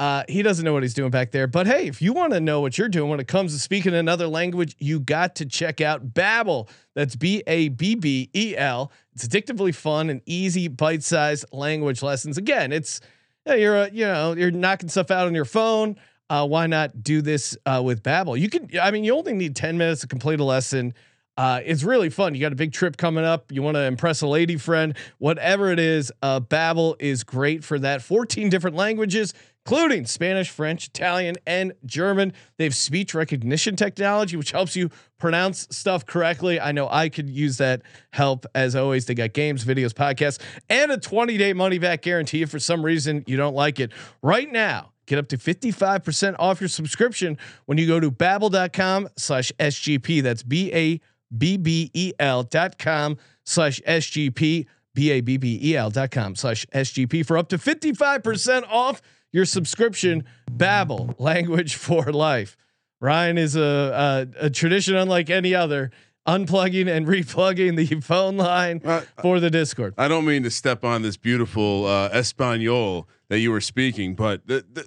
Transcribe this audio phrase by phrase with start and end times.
[0.02, 1.46] Uh, he doesn't know what he's doing back there.
[1.46, 3.94] But hey, if you want to know what you're doing when it comes to speaking
[3.94, 6.68] another language, you got to check out Babbel.
[6.96, 8.92] That's B A B B E L.
[9.14, 12.40] It's addictively fun and easy, bite-sized language lessons.
[12.40, 13.00] Again, it's
[13.46, 15.98] you're a, you know you're knocking stuff out on your phone.
[16.32, 18.40] Uh, why not do this uh, with Babbel?
[18.40, 18.72] You can.
[18.82, 20.96] I mean, you only need ten minutes to complete a lesson.
[21.38, 22.36] Uh, it's really fun.
[22.36, 23.52] You got a big trip coming up.
[23.52, 26.12] You want to impress a lady friend, whatever it is.
[26.22, 28.02] Uh, Babbel is great for that.
[28.02, 29.34] 14 different languages,
[29.66, 32.34] including Spanish, French, Italian, and German.
[32.58, 36.60] They have speech recognition technology, which helps you pronounce stuff correctly.
[36.60, 37.82] I know I could use that
[38.12, 39.06] help as always.
[39.06, 42.84] They got games, videos, podcasts, and a 20 day money back guarantee if for some
[42.84, 43.92] reason you don't like it.
[44.22, 49.52] Right now, get up to 55% off your subscription when you go to babbel.com slash
[49.60, 50.24] SGP.
[50.24, 51.00] That's B A
[51.36, 54.66] B B E L dot com slash SGP.
[54.94, 59.02] B A B B E L dot com slash SGP for up to 55% off
[59.32, 60.24] your subscription.
[60.52, 62.58] Babbel, language for life.
[63.00, 65.90] Ryan is a, a, a tradition unlike any other,
[66.28, 69.96] unplugging and replugging the phone line Uh, for the Discord.
[69.98, 74.46] I don't mean to step on this beautiful uh, Espanol that you were speaking, but
[74.46, 74.86] the, the,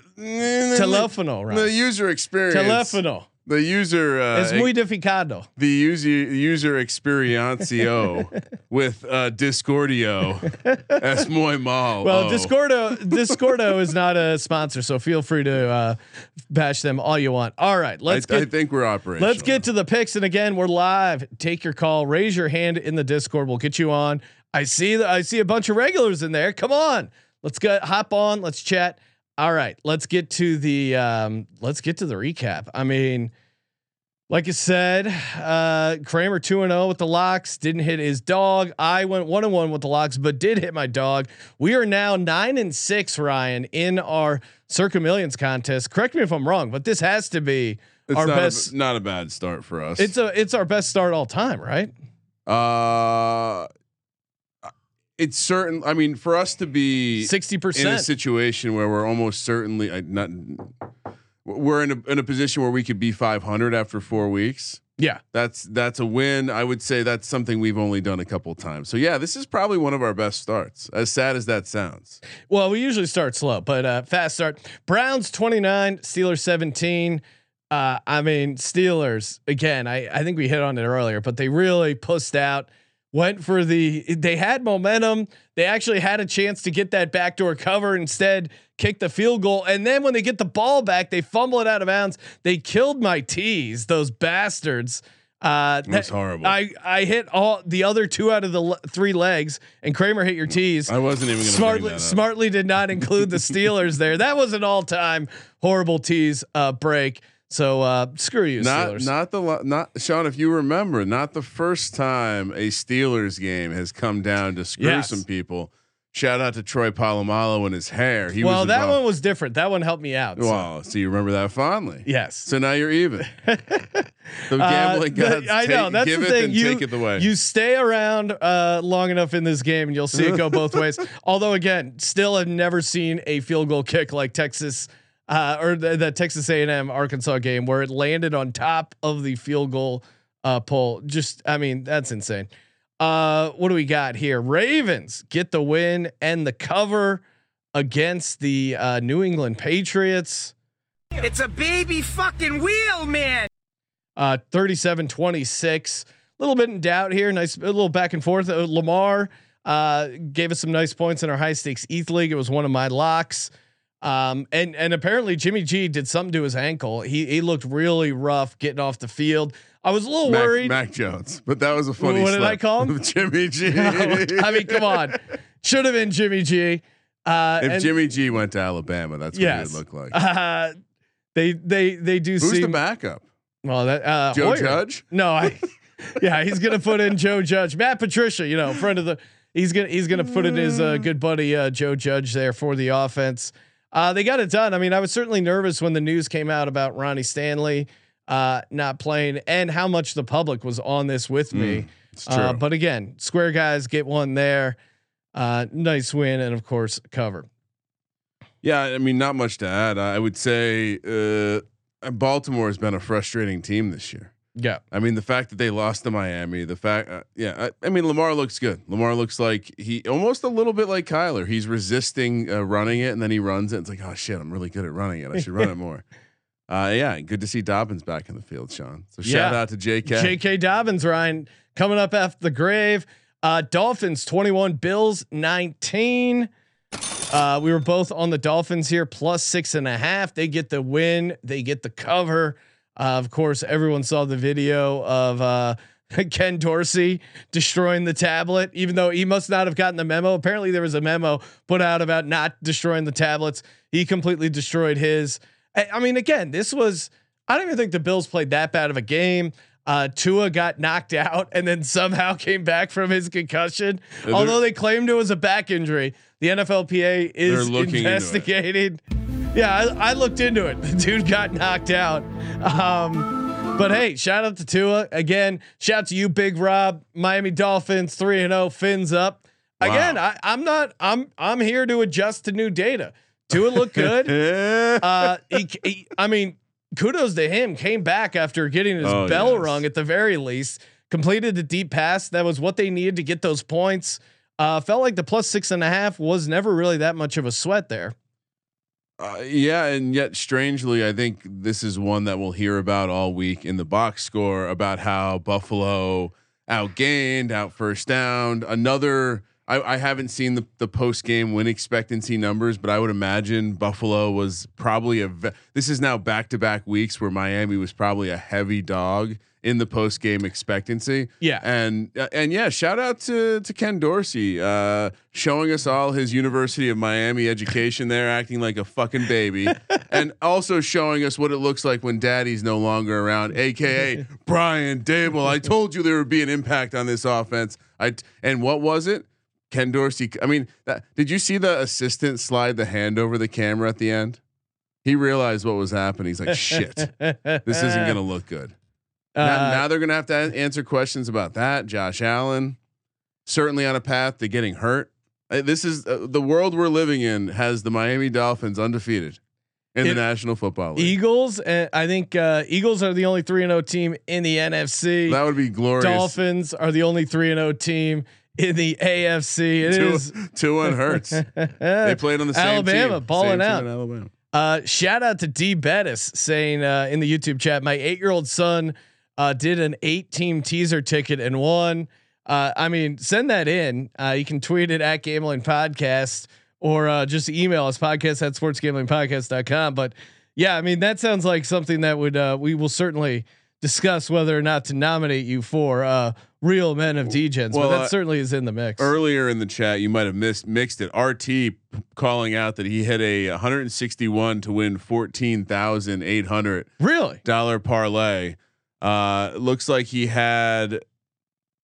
[0.79, 1.75] Telefono, the Ryan.
[1.75, 2.55] user experience,
[2.93, 3.27] Telefono.
[3.47, 5.47] The user, uh, Es muy dificado.
[5.57, 8.27] the user user experiencio
[8.71, 10.41] with uh, Discordio
[10.89, 12.05] es muy mal.
[12.05, 12.31] Well, oh.
[12.31, 15.95] Discordo Discordo is not a sponsor, so feel free to uh,
[16.51, 17.55] bash them all you want.
[17.59, 19.27] All right, let's I, get I think we're operating.
[19.27, 20.17] let's get to the picks.
[20.17, 21.27] And again, we're live.
[21.39, 22.07] Take your call.
[22.07, 23.49] Raise your hand in the Discord.
[23.49, 24.21] We'll get you on.
[24.53, 26.53] I see that I see a bunch of regulars in there.
[26.53, 27.11] Come on,
[27.43, 28.41] let's get hop on.
[28.41, 28.99] Let's chat.
[29.37, 32.69] All right, let's get to the um, let's get to the recap.
[32.75, 33.31] I mean.
[34.31, 37.59] Like I said, uh, Kramer two and zero with the locks.
[37.59, 38.73] Didn't hit his dog.
[38.79, 41.29] I went one and one with the locks, but did hit my dog.
[41.59, 45.91] We are now nine and six, Ryan, in our Circa Millions contest.
[45.91, 47.79] Correct me if I'm wrong, but this has to be
[48.09, 48.73] It's our not best.
[48.73, 50.01] A, not a bad start for us.
[50.01, 51.93] it's a it's our best start all time, right?
[52.47, 53.67] uh,
[55.19, 55.83] it's certain.
[55.85, 59.91] I mean, for us to be sixty percent in a situation where we're almost certainly
[59.91, 60.31] uh, not,
[61.45, 64.81] we're in a in a position where we could be 500 after four weeks.
[64.97, 66.49] Yeah, That's that's a win.
[66.49, 68.89] I would say that's something we've only done a couple times.
[68.89, 70.89] So yeah, this is probably one of our best starts.
[70.91, 72.21] As sad as that sounds.
[72.49, 74.61] Well, we usually start slow, but uh, fast start.
[74.87, 77.21] Browns 29, Steelers 17.
[77.73, 79.89] Uh, I mean, Steelers again.
[79.89, 82.69] I I think we hit on it earlier, but they really pushed out.
[83.15, 84.05] Went for the.
[84.13, 85.29] They had momentum.
[85.55, 87.95] They actually had a chance to get that backdoor cover.
[87.97, 91.61] Instead, kicked the field goal, and then when they get the ball back, they fumble
[91.61, 92.19] it out of bounds.
[92.43, 93.87] They killed my tees.
[93.87, 95.01] Those bastards.
[95.41, 96.45] Uh, That's that- horrible.
[96.47, 100.25] I I hit all the other two out of the le- three legs, and Kramer
[100.25, 102.01] hit your tees I wasn't even going to smartly bring that up.
[102.01, 104.19] smartly did not include the Steelers there.
[104.19, 105.29] That was an all time
[105.63, 107.21] horrible tease uh, break.
[107.55, 109.07] So uh, screw you, Not Steelers.
[109.07, 110.27] not the not Sean.
[110.27, 114.87] If you remember, not the first time a Steelers game has come down to screw
[114.87, 115.09] Yes.
[115.09, 115.73] some people.
[116.11, 118.33] Shout out to Troy Polamalu and his hair.
[118.33, 119.55] He well, that involved- one was different.
[119.55, 120.41] That one helped me out.
[120.43, 122.03] so- Wow, so you remember that fondly?
[122.07, 122.35] Yes.
[122.37, 123.25] So now you're even.
[123.47, 123.55] the
[124.51, 126.51] Uh, gambling the- gods I know take- that's give the it thing.
[126.51, 127.19] You take it away.
[127.21, 130.75] you stay around uh, long enough in this game, and you'll see it go both
[130.75, 130.99] ways.
[131.23, 134.89] Although, again, still have never seen a field goal kick like Texas
[135.29, 139.37] uh, or the, the Texas A&M Arkansas game where it landed on top of the
[139.37, 140.05] field goal
[140.43, 141.01] uh, pole.
[141.07, 142.49] Just, I mean, that's insane.
[143.01, 144.41] Uh, what do we got here?
[144.41, 147.23] Ravens get the win and the cover
[147.73, 150.55] against the uh, New England Patriots.
[151.11, 153.49] It's a baby fucking wheel, man.
[154.17, 156.05] Uh, 37 26.
[156.05, 157.33] A little bit in doubt here.
[157.33, 158.49] Nice, a little back and forth.
[158.49, 159.29] Uh, Lamar
[159.65, 162.33] uh, gave us some nice points in our high stakes ETH league.
[162.33, 163.51] It was one of my locks.
[164.05, 167.01] Um, and and apparently Jimmy G did something to his ankle.
[167.01, 169.55] He he looked really rough getting off the field.
[169.83, 170.69] I was a little Mac, worried.
[170.69, 172.23] Mac Jones, but that was a funny.
[172.23, 173.01] What did I call him?
[173.03, 173.69] Jimmy G.
[173.79, 175.15] I mean, come on,
[175.63, 176.83] should have been Jimmy G.
[177.25, 180.23] Uh, If and, Jimmy G went to Alabama, that's yes, what it would look like.
[180.23, 180.75] Uh,
[181.35, 183.23] they they they do Who's the backup?
[183.63, 184.57] well that uh, Joe Hoyer.
[184.59, 185.07] Judge?
[185.11, 185.59] No, I.
[186.23, 188.47] yeah, he's gonna put in Joe Judge, Matt Patricia.
[188.47, 189.19] You know, friend of the.
[189.55, 192.77] He's gonna he's gonna put in his uh, good buddy uh, Joe Judge there for
[192.77, 193.53] the offense.
[193.95, 194.75] Uh, they got it done.
[194.75, 197.87] I mean, I was certainly nervous when the news came out about Ronnie Stanley
[198.27, 201.87] uh, not playing and how much the public was on this with me.
[202.13, 202.35] It's true.
[202.35, 204.77] Uh, but again, square guys get one there.
[205.33, 207.47] Uh, nice win and of course cover.
[208.63, 209.99] yeah, I mean, not much to add.
[209.99, 214.34] I would say uh, Baltimore has been a frustrating team this year.
[214.57, 214.79] Yeah.
[214.93, 217.91] I mean, the fact that they lost to Miami, the fact, uh, yeah, I, I
[217.91, 218.81] mean, Lamar looks good.
[218.87, 221.47] Lamar looks like he almost a little bit like Kyler.
[221.47, 223.79] He's resisting uh, running it, and then he runs it.
[223.79, 225.31] It's like, oh shit, I'm really good at running it.
[225.33, 226.05] I should run it more.
[226.67, 229.05] Uh, yeah, good to see Dobbins back in the field, Sean.
[229.11, 229.61] So shout Yeah.
[229.61, 230.23] out to JK.
[230.23, 230.57] J.K.
[230.57, 231.47] Dobbins, Ryan,
[231.77, 233.05] coming up after the grave.
[233.43, 236.49] Uh, Dolphins 21, Bills 19.
[237.35, 240.33] Uh, we were both on the Dolphins here, plus six and a half.
[240.33, 242.57] They get the win, they get the cover.
[242.97, 245.75] Uh, of course, everyone saw the video of uh,
[246.31, 247.21] Ken Dorsey
[247.51, 250.35] destroying the tablet, even though he must not have gotten the memo.
[250.35, 253.63] Apparently, there was a memo put out about not destroying the tablets.
[253.91, 255.41] He completely destroyed his.
[255.77, 257.11] I, I mean, again, this was.
[257.49, 259.53] I don't even think the Bills played that bad of a game.
[259.87, 264.01] Uh, Tua got knocked out and then somehow came back from his concussion.
[264.25, 268.09] they're- Although they claimed it was a back injury, the NFLPA is They're looking into
[268.09, 268.13] it.
[268.13, 269.01] investigating.
[269.55, 270.77] Yeah, I, I looked into it.
[270.83, 272.23] The dude got knocked out.
[272.63, 275.61] Um, but hey, shout out to Tua again.
[275.79, 277.05] Shout out to you, Big Rob.
[277.15, 278.71] Miami Dolphins three and zero.
[278.71, 279.47] Fins up
[279.81, 280.19] again.
[280.19, 280.95] I, I'm not.
[281.01, 283.13] I'm I'm here to adjust to new data.
[283.49, 284.29] Tua looked good.
[285.03, 286.57] uh, he, he, I mean,
[286.97, 287.77] kudos to him.
[287.77, 289.61] Came back after getting his Oh, bell yes.
[289.61, 290.81] rung at the very least.
[291.11, 292.29] Completed the deep pass.
[292.31, 294.19] That was what they needed to get those points.
[294.59, 297.45] Uh, felt like the plus six and a half was never really that much of
[297.45, 298.15] a sweat there.
[299.19, 303.33] Uh, yeah, and yet strangely, I think this is one that we'll hear about all
[303.33, 306.33] week in the box score about how Buffalo
[306.69, 308.65] outgained, out first down.
[308.67, 313.11] Another, I, I haven't seen the, the post game win expectancy numbers, but I would
[313.11, 315.29] imagine Buffalo was probably a.
[315.29, 319.37] Ve- this is now back to back weeks where Miami was probably a heavy dog
[319.65, 321.29] in the post game expectancy.
[321.41, 321.59] Yeah.
[321.63, 326.33] and uh, and yeah, shout out to to Ken Dorsey, uh, showing us all his
[326.35, 329.67] University of Miami education there, acting like a fucking baby,
[330.11, 335.01] and also showing us what it looks like when Daddy's no longer around, aka Brian
[335.01, 335.47] Daboll.
[335.47, 337.79] I told you there would be an impact on this offense.
[337.99, 339.25] I t- and what was it?
[339.71, 340.31] Ken Dorsey.
[340.43, 343.99] I mean, that, did you see the assistant slide the hand over the camera at
[343.99, 344.41] the end?
[345.03, 346.29] He realized what was happening.
[346.29, 348.75] He's like, "Shit, this isn't gonna look good."
[349.37, 351.87] Now, Uh, now they're gonna have to answer questions about that.
[351.87, 352.77] Josh Allen,
[353.47, 355.11] certainly on a path to getting hurt.
[355.51, 357.49] Uh, This is uh, the world we're living in.
[357.49, 359.39] Has the Miami Dolphins undefeated
[359.95, 361.05] in It- the National Football League?
[361.07, 364.57] Eagles, and I think uh, Eagles are the only three and zero team in the
[364.59, 365.31] NFC.
[365.31, 366.05] that would be glorious.
[366.05, 368.25] Dolphins are the only three and zero team
[368.57, 369.83] in the AFC.
[369.83, 371.31] It Two, is two and hurts.
[371.55, 373.25] they played on the same Alabama team.
[373.27, 373.83] balling Same team out.
[373.85, 374.27] in Alabama.
[374.53, 378.31] Uh, shout out to D Bettis saying uh, in the YouTube chat, my eight year
[378.31, 378.95] old son
[379.39, 382.09] uh, did an eight team teaser ticket and won.
[382.47, 384.11] Uh, I mean, send that in.
[384.19, 386.47] Uh, you can tweet it at Gambling Podcast
[386.81, 389.95] or uh, just email us podcast at sportsgamblingpodcast.com.
[389.95, 390.13] But
[390.55, 393.45] yeah, I mean, that sounds like something that would uh, we will certainly
[393.81, 397.73] discuss whether or not to nominate you for uh, Real Men of Degens.
[397.73, 399.01] Well, but that uh, certainly is in the mix.
[399.01, 401.11] Earlier in the chat, you might have missed mixed it.
[401.15, 401.75] RT
[402.15, 407.41] calling out that he hit a 161 to win 14,800 really?
[407.45, 408.57] dollar parlay.
[409.05, 411.01] Uh, looks like he had.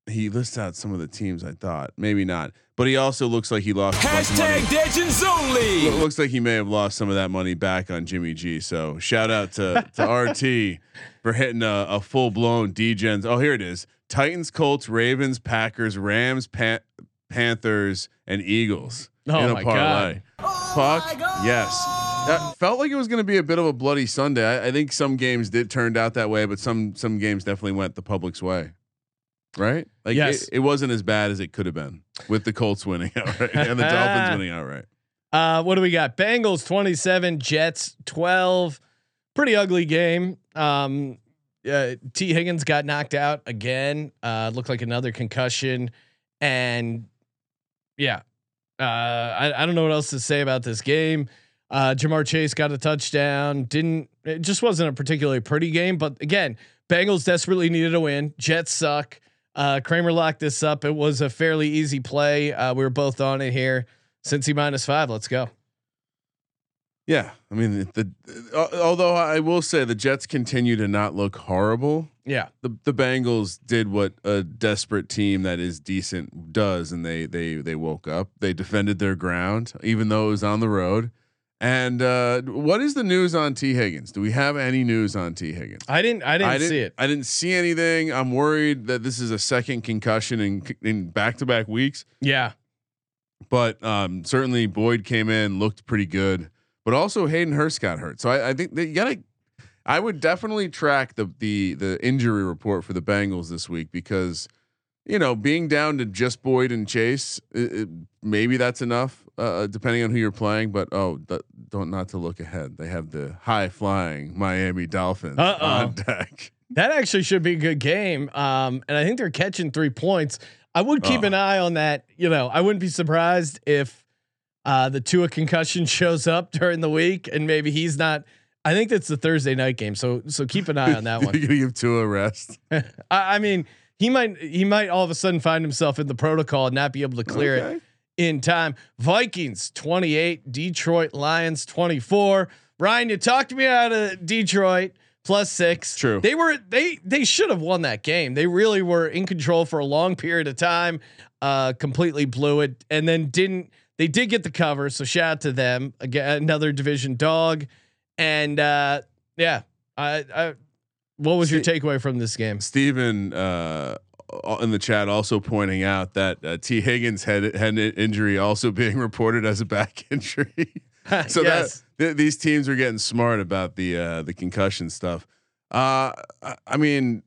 [0.07, 1.45] He lists out some of the teams.
[1.45, 4.03] I thought maybe not, but he also looks like he lost.
[4.03, 4.61] a bunch of money.
[4.63, 5.91] Hashtag Legends only.
[5.91, 8.59] Lo- looks like he may have lost some of that money back on Jimmy G.
[8.59, 10.79] So shout out to to RT
[11.23, 13.25] for hitting a, a full blown Degens.
[13.27, 16.81] Oh, here it is: Titans, Colts, Ravens, Packers, Rams, Pan-
[17.29, 20.23] Panthers, and Eagles Oh in a my parlay.
[20.75, 22.00] Fuck yes.
[22.27, 24.45] That felt like it was going to be a bit of a bloody Sunday.
[24.45, 27.73] I, I think some games did turned out that way, but some some games definitely
[27.73, 28.71] went the public's way.
[29.59, 29.89] Right?
[30.05, 30.43] Like Yes.
[30.45, 33.51] it, it wasn't as bad as it could have been with the Colts winning outright
[33.55, 34.85] and the Dolphins winning outright.
[35.33, 36.17] Uh, what do we got?
[36.17, 38.81] Bengals 27, Jets 12.
[39.35, 40.37] Pretty ugly game.
[40.55, 41.19] Um,
[41.69, 42.33] uh, T.
[42.33, 44.13] Higgins got knocked out again.
[44.23, 45.91] Uh, looked like another concussion.
[46.41, 47.07] And
[47.97, 48.23] yeah,
[48.79, 51.29] uh, I, I don't know what else to say about this game.
[51.71, 53.65] Uh, Ja'Marr Chase got a touchdown.
[53.65, 56.57] Didn't it just wasn't a particularly pretty game, but again,
[56.89, 58.35] Bengals desperately needed a win.
[58.39, 59.21] Jets suck.
[59.55, 60.85] Uh, Kramer locked this up.
[60.85, 62.53] It was a fairly easy play.
[62.53, 63.87] Uh, we were both on it here.
[64.25, 65.11] Cincy minus five.
[65.11, 65.49] Let's go.
[67.07, 71.15] Yeah, I mean the, the uh, although I will say the Jets continue to not
[71.15, 72.09] look horrible.
[72.25, 72.49] Yeah.
[72.63, 77.57] The the Bengals did what a desperate team that is decent does, and they they
[77.57, 78.29] they woke up.
[78.39, 81.11] They defended their ground, even though it was on the road.
[81.61, 84.13] And uh, what is the news on T Higgins?
[84.13, 85.83] Do we have any news on T Higgins?
[85.89, 86.23] I didn't.
[86.23, 86.95] I didn't, see it.
[86.97, 88.11] I didn't see anything.
[88.11, 92.07] I'm worried that this is a second concussion in in back to back weeks.
[92.23, 92.53] Yeah.
[93.51, 96.51] But um, certainly Boyd came in, looked pretty good.
[96.85, 98.21] But also Hayden Hurst got hurt.
[98.21, 99.19] So I, I think that you gotta.
[99.85, 104.49] I would definitely track the the the injury report for the Bengals this week because
[105.07, 107.89] you know being down to just Boyd and Chase, it, it-
[108.23, 109.25] maybe that's enough.
[109.39, 111.41] Uh, depending on who you're playing, but oh, th-
[111.71, 112.77] don't not to look ahead.
[112.77, 115.67] They have the high flying Miami Dolphins Uh-oh.
[115.67, 116.53] on deck.
[116.75, 118.31] That actually should be a good game.
[118.33, 120.39] Um, and I think they're catching three points.
[120.73, 121.27] I would keep Oh.
[121.27, 122.05] an eye on that.
[122.17, 124.05] You know, I wouldn't be surprised if
[124.65, 128.23] uh, the Tua concussion shows up during the week and maybe he's not.
[128.65, 129.97] I think that's the Thursday night game.
[129.97, 131.33] So so keep an eye on that one.
[131.33, 132.61] gonna give Tua a rest.
[132.71, 133.67] I, I mean,
[134.01, 136.93] he might he might all of a sudden find himself in the protocol and not
[136.93, 137.77] be able to clear Okay.
[137.77, 137.83] it
[138.17, 138.75] in time.
[138.99, 142.49] Vikings 28, Detroit Lions 24.
[142.81, 144.93] Ryan, you talked me out of Detroit
[145.23, 145.95] plus six.
[145.97, 146.21] True.
[146.21, 148.35] They were they they should have won that game.
[148.35, 151.01] They really were in control for a long period of time.
[151.43, 153.71] Uh, completely blew it, and then didn't.
[153.99, 155.93] They did get the cover, so shout out to them.
[156.01, 157.67] Again, another division dog,
[158.19, 159.03] and uh,
[159.37, 159.63] yeah.
[159.99, 160.55] I, I
[161.21, 162.61] what was your takeaway from this game?
[162.61, 163.97] Steven uh,
[164.61, 168.71] in the chat also pointing out that uh, T Higgins had had an injury also
[168.83, 170.73] being reported as a back injury.
[171.29, 171.85] so Yes.
[171.99, 175.27] that th- these teams are getting smart about the uh, the concussion stuff.
[175.71, 176.13] Uh,
[176.43, 177.23] I, I mean,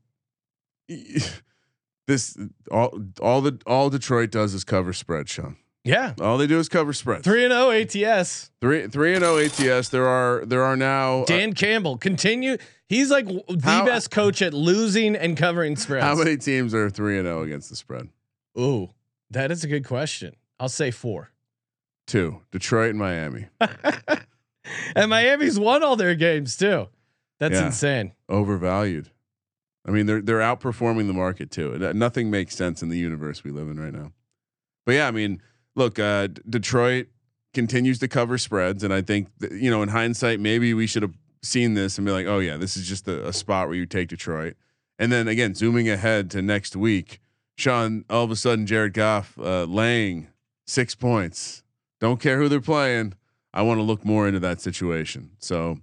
[2.07, 2.38] this
[2.71, 5.57] all all the all Detroit does is cover spread, Sean.
[5.85, 7.23] Yeah, All they do is cover spreads.
[7.25, 8.51] three and zero ATS.
[8.61, 9.89] three three and zero ATS.
[9.89, 12.57] There are there are now uh, Dan Campbell continue.
[12.87, 16.05] He's like the How- best coach at losing and covering spreads.
[16.05, 18.07] how many teams are three and zero against the spread?
[18.57, 18.91] Ooh,
[19.31, 20.35] that is a good question.
[20.59, 21.31] I'll say four.
[22.07, 22.41] Two.
[22.51, 23.47] Detroit and Miami.
[24.95, 26.87] and Miami's won all their games too.
[27.39, 27.65] That's Yeah.
[27.67, 28.13] insane.
[28.29, 29.09] overvalued.
[29.85, 31.77] I mean, they're they're outperforming the market too.
[31.93, 34.13] Nothing makes sense in the universe we live in right now.
[34.85, 35.41] But yeah, I mean,
[35.75, 37.08] look, uh, Detroit
[37.53, 41.13] continues to cover spreads, and I think you know, in hindsight, maybe we should have
[41.42, 43.86] seen this and be like, oh yeah, this is just a, a spot where you
[43.86, 44.56] take Detroit.
[45.00, 47.20] And then again, zooming ahead to next week,
[47.56, 50.27] Sean, all of a sudden, Jared Goff uh, laying
[50.65, 51.63] six points.
[52.00, 53.13] Don't care who they're playing.
[53.53, 55.32] I want to look more into that situation.
[55.39, 55.80] So.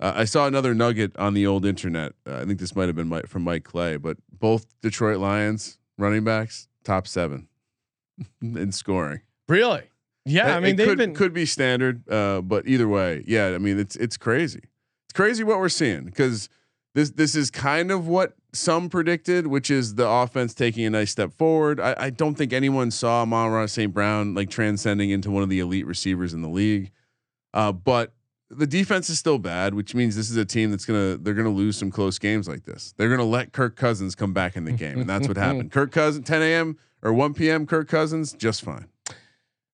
[0.00, 2.12] Uh, I saw another nugget on the old internet.
[2.24, 5.76] Uh, I think this might have been Mike, from Mike Clay, but both Detroit Lions
[5.96, 7.48] running backs top seven
[8.42, 9.20] in scoring.
[9.48, 9.82] Really?
[10.24, 13.48] Yeah, I mean they've could, been could be standard, uh, but either way, yeah.
[13.48, 14.60] I mean it's it's crazy.
[15.06, 16.50] It's crazy what we're seeing because
[16.94, 21.10] this this is kind of what some predicted, which is the offense taking a nice
[21.10, 21.80] step forward.
[21.80, 23.92] I, I don't think anyone saw Amon St.
[23.92, 26.90] Brown like transcending into one of the elite receivers in the league,
[27.54, 28.12] uh, but
[28.50, 31.48] the defense is still bad, which means this is a team that's gonna they're gonna
[31.48, 32.94] lose some close games like this.
[32.96, 35.70] They're gonna let Kirk Cousins come back in the game, and that's what happened.
[35.72, 36.78] Kirk Cousins, 10 a.m.
[37.02, 37.66] or 1 p.m.
[37.66, 38.86] Kirk Cousins, just fine.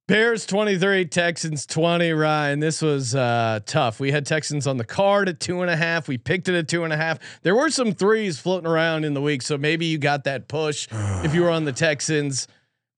[0.06, 2.12] Bears 23, Texans 20.
[2.12, 3.98] Ryan, this was uh, tough.
[3.98, 6.08] We had Texans on the card at two and a half.
[6.08, 7.18] We picked it at two and a half.
[7.42, 10.88] There were some threes floating around in the week, so maybe you got that push
[10.92, 12.48] if you were on the Texans.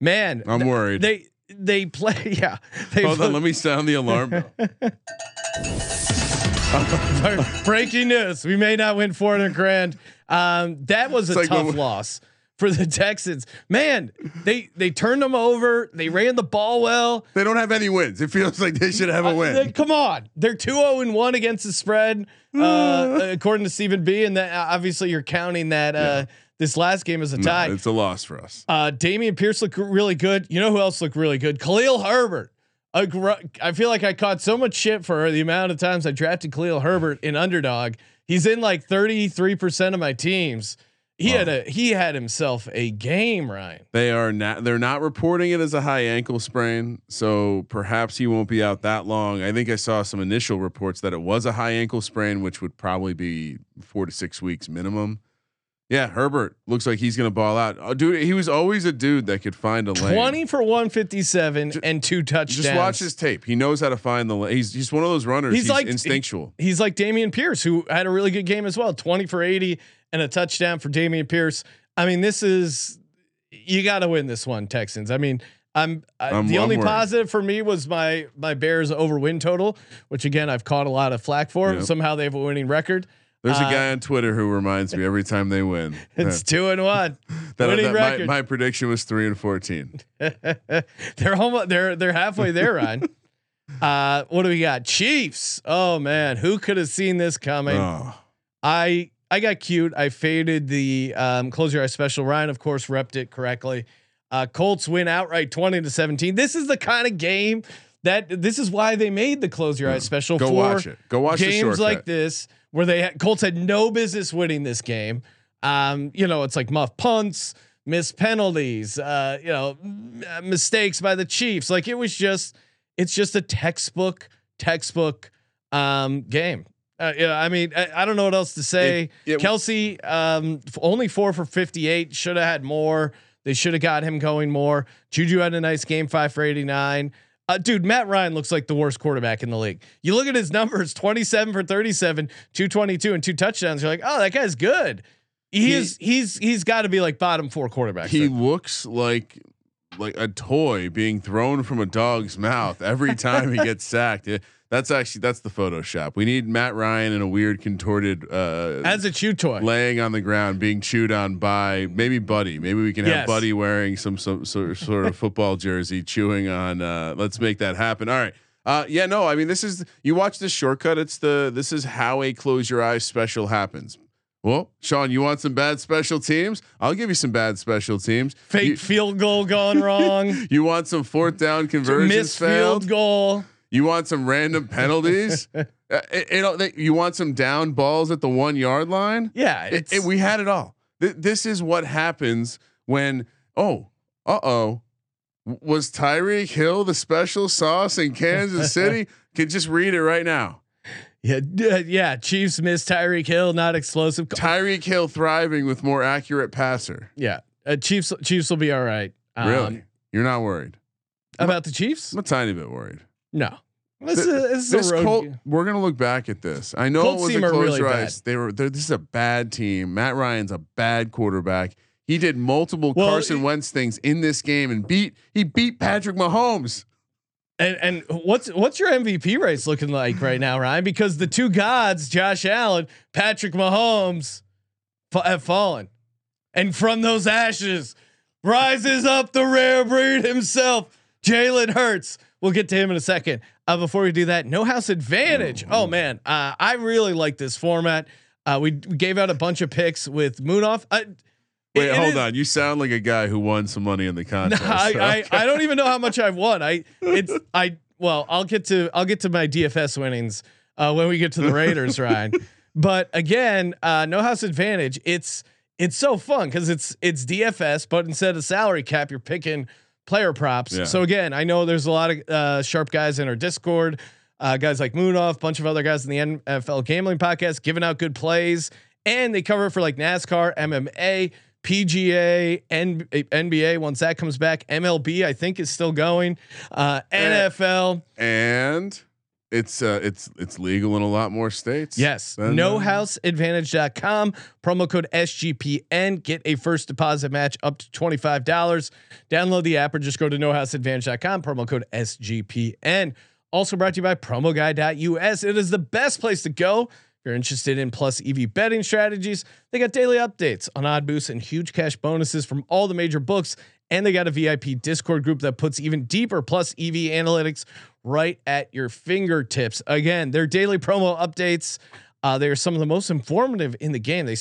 [0.00, 1.02] Man, I'm th- worried.
[1.02, 2.16] They they play.
[2.40, 2.58] Yeah,
[2.92, 4.30] they Hold put- on, let me sound the alarm
[7.64, 9.96] breaking news: We may not win 400 grand.
[10.28, 12.20] Um, that was a like tough loss
[12.58, 13.46] for the Texans.
[13.68, 14.12] Man,
[14.44, 15.90] they they turned them over.
[15.92, 17.24] They ran the ball well.
[17.34, 18.20] They don't have any wins.
[18.20, 19.54] It feels like they should have a Uh, win.
[19.54, 24.04] they- come on, they're two zero and one against the spread, uh, according to Stephen
[24.04, 24.24] B.
[24.24, 26.26] And that uh, obviously you're counting that uh,
[26.58, 27.66] this last game as a No, tie.
[27.70, 28.64] it's a loss for us.
[28.68, 30.46] uh, Dameon Pierce looked really good.
[30.48, 31.60] You know who else looked really good?
[31.60, 32.52] Khalil Herbert.
[32.94, 36.06] A gr- I feel like I caught so much shit for the amount of times
[36.06, 37.94] I drafted Khalil Herbert in underdog.
[38.26, 40.78] He's in like 33% of my teams.
[41.18, 43.86] He had a he had himself a game, Ryan.
[43.92, 44.64] They are not.
[44.64, 48.82] They're not reporting it as a high ankle sprain, so perhaps he won't be out
[48.82, 49.42] that long.
[49.42, 52.60] I think I saw some initial reports that it was a high ankle sprain, which
[52.60, 55.20] would probably be four to six weeks minimum.
[55.88, 57.76] Yeah, Herbert looks like he's gonna ball out.
[57.80, 60.14] Oh, dude, he was always a dude that could find a lane.
[60.14, 62.56] 20 for 157 and two touchdowns.
[62.56, 63.44] Just watch his tape.
[63.44, 64.56] He knows how to find the lane.
[64.56, 65.54] He's he's one of those runners.
[65.54, 66.54] He's He's, like- instinctual.
[66.58, 69.78] He's like Dameon Pierce, who had a really good game as well 20 for 80
[70.12, 71.62] and a touchdown for Dameon Pierce.
[71.96, 72.98] I mean, this is,
[73.50, 75.10] you got to win this one, Texans.
[75.10, 75.40] I mean,
[75.74, 76.86] I'm, I, I'm- the only worried.
[76.86, 80.90] positive for me was my my Bears over win total, which again I've caught a
[80.90, 81.74] lot of flack for.
[81.74, 81.82] Yep.
[81.84, 83.06] Somehow they have a winning record.
[83.42, 85.94] There's a Uh, guy on Twitter who reminds me every time they win.
[86.16, 87.16] It's that- two and one,
[87.56, 88.26] that- winning that my, record.
[88.26, 90.00] my prediction was three and fourteen.
[90.18, 91.68] they're home.
[91.68, 93.08] They're they're halfway there, Ryan.
[93.80, 94.84] uh, what do we got?
[94.84, 95.60] Chiefs.
[95.64, 97.76] Oh man, who could have seen this coming?
[97.76, 98.14] Oh.
[98.62, 99.92] I I got cute.
[99.96, 102.24] I faded the um, close your eyes special.
[102.24, 103.84] Ryan, of course, repped it correctly.
[104.30, 106.34] Uh, Colts win outright, twenty to seventeen.
[106.34, 107.62] This is the kind of game
[108.02, 110.38] that this is why they made the close your eyes special.
[110.38, 110.98] Go for watch it.
[111.08, 115.22] Go watch games like this where they had, Colts had no business winning this game.
[115.62, 117.54] Um, you know, it's like muff punts,
[117.86, 121.70] missed penalties, uh, you know, m- uh, mistakes by the Chiefs.
[121.70, 122.54] Like it was just,
[122.98, 125.30] it's just a textbook, textbook
[125.72, 126.66] um, game.
[126.98, 129.10] Uh, know, I mean, I, I don't know what else to say.
[129.24, 132.14] It- it- Kelce, um, f- only four for 58.
[132.14, 133.12] Should have had more.
[133.44, 134.84] They should have got him going more.
[135.10, 137.12] Juju had a nice game, five for 89.
[137.48, 139.80] Uh, dude, Matt Ryan looks like the worst quarterback in the league.
[140.02, 143.82] You look at his numbers 27 for 37, 222, and two touchdowns.
[143.82, 145.02] You're like, oh, that guy's good.
[145.52, 148.08] he, he's he's got to be like bottom four quarterback.
[148.10, 149.40] He looks like
[149.98, 154.26] like a toy being thrown from a dog's mouth every time he gets sacked.
[154.26, 156.12] Yeah, that's actually that's the Photoshop.
[156.16, 159.60] We need Matt Ryan in a weird contorted uh as a chew toy.
[159.60, 162.58] laying on the ground being chewed on by maybe Buddy.
[162.58, 163.26] Maybe we can have Yes.
[163.26, 167.76] Buddy wearing some some sort sort of football jersey chewing on uh let's make that
[167.76, 168.08] happen.
[168.08, 168.34] All right.
[168.64, 170.98] Uh yeah, no, I mean this is you watch this shortcut.
[170.98, 173.98] It's the this is how a close your eyes special happens.
[174.42, 176.62] Well, Sean, you want some bad special teams?
[176.80, 178.34] I'll give you some bad special teams.
[178.48, 180.46] Fake You, field goal gone wrong.
[180.50, 182.82] you want some fourth down conversions Missed failed?
[182.84, 183.44] field goal.
[183.70, 185.48] You want some random penalties?
[185.54, 189.30] uh, it, it, you want some down balls at the one yard line?
[189.34, 190.76] Yeah, we had it all.
[191.00, 193.26] Th- this is what happens when
[193.56, 193.88] oh
[194.24, 194.82] uh oh
[195.44, 199.08] was Tyreek Hill the special sauce in Kansas City?
[199.34, 200.62] Can just read it right now.
[201.22, 201.40] yeah
[201.84, 202.16] yeah.
[202.16, 204.28] Chiefs miss Tyreek Hill, not explosive.
[204.28, 207.10] Tyreek Hill thriving with more accurate passer.
[207.16, 209.12] Yeah, uh, Chiefs Chiefs will be all right.
[209.36, 210.76] Um, Really, you're not worried?
[211.38, 212.12] about the Chiefs?
[212.14, 213.00] I'm a tiny bit worried.
[213.36, 213.56] No,
[214.00, 215.02] this Th- is this is This a.
[215.02, 215.40] Colt, game.
[215.44, 216.74] we're gonna look back at this.
[216.76, 218.20] I know Colts it was a close really race.
[218.22, 218.50] They were.
[218.50, 219.92] they're- This is a bad team.
[219.94, 221.76] Matt Ryan's a bad quarterback.
[222.06, 225.14] He did multiple Well, Carson it- Wentz things in this game and beat.
[225.34, 226.84] He beat Patrick Mahomes.
[227.58, 230.84] And and what's what's your MVP race looking like right now, Ryan?
[230.84, 234.42] Because the two gods, Josh Allen, Patrick Mahomes,
[235.10, 235.88] fa- have fallen,
[236.54, 237.94] and from those ashes
[238.44, 242.18] rises up the rare breed himself, Jalen Hurts.
[242.46, 243.40] We'll get to him in a second.
[243.66, 245.64] Uh, before we do that, no house advantage.
[245.68, 248.06] Oh man, uh, I really like this format.
[248.46, 250.86] Uh, we, we gave out a bunch of picks with Moonoff.
[250.88, 251.00] Uh,
[251.74, 252.34] Wait, it- it hold is- on.
[252.36, 254.62] You sound like a guy who won some money in the no, contest.
[254.62, 256.62] I, I, I don't even know how much I've won.
[256.62, 260.44] I it's I well I'll get to I'll get to my DFS winnings
[260.78, 262.30] uh, when we get to the Raiders, Ryan.
[262.76, 265.00] But again, uh, no house advantage.
[265.04, 265.42] It's
[265.78, 269.66] it's so fun because it's it's DFS, but instead of salary cap, you're picking
[270.06, 270.72] player props.
[270.72, 270.84] Yeah.
[270.84, 274.00] So again, I know there's a lot of uh, sharp guys in our Discord,
[274.40, 277.98] uh, guys like Moonoff, bunch of other guys in the NFL gambling podcast giving out
[277.98, 278.70] good plays,
[279.04, 281.32] and they cover for like NASCAR, MMA.
[281.62, 283.78] PGA, N- NBA.
[283.78, 286.38] Once that comes back, MLB I think is still going.
[286.70, 289.02] Uh, NFL, and
[289.50, 291.96] it's uh, it's it's legal in a lot more states.
[291.98, 292.36] yes.
[292.36, 294.34] NoHouseAdvantage.com.
[294.62, 296.22] Promo code SGPN.
[296.22, 298.90] Get a first deposit match up to twenty five dollars.
[299.30, 301.42] Download the app or just go to NoHouseAdvantage.com.
[301.42, 303.14] Promo code SGPN.
[303.52, 305.44] Also brought to you by PromoGuy.us.
[305.44, 306.82] It is the best place to go.
[306.90, 311.30] If you're interested in plus EV betting strategies, they got daily updates on odd boosts
[311.30, 313.56] and huge cash bonuses from all the major books.
[313.88, 317.64] And they got a VIP Discord group that puts even deeper plus EV analytics
[318.06, 319.82] right at your fingertips.
[319.86, 321.78] Again, their daily promo updates.
[322.22, 324.26] Uh, they are some of the most informative in the game.
[324.26, 324.36] They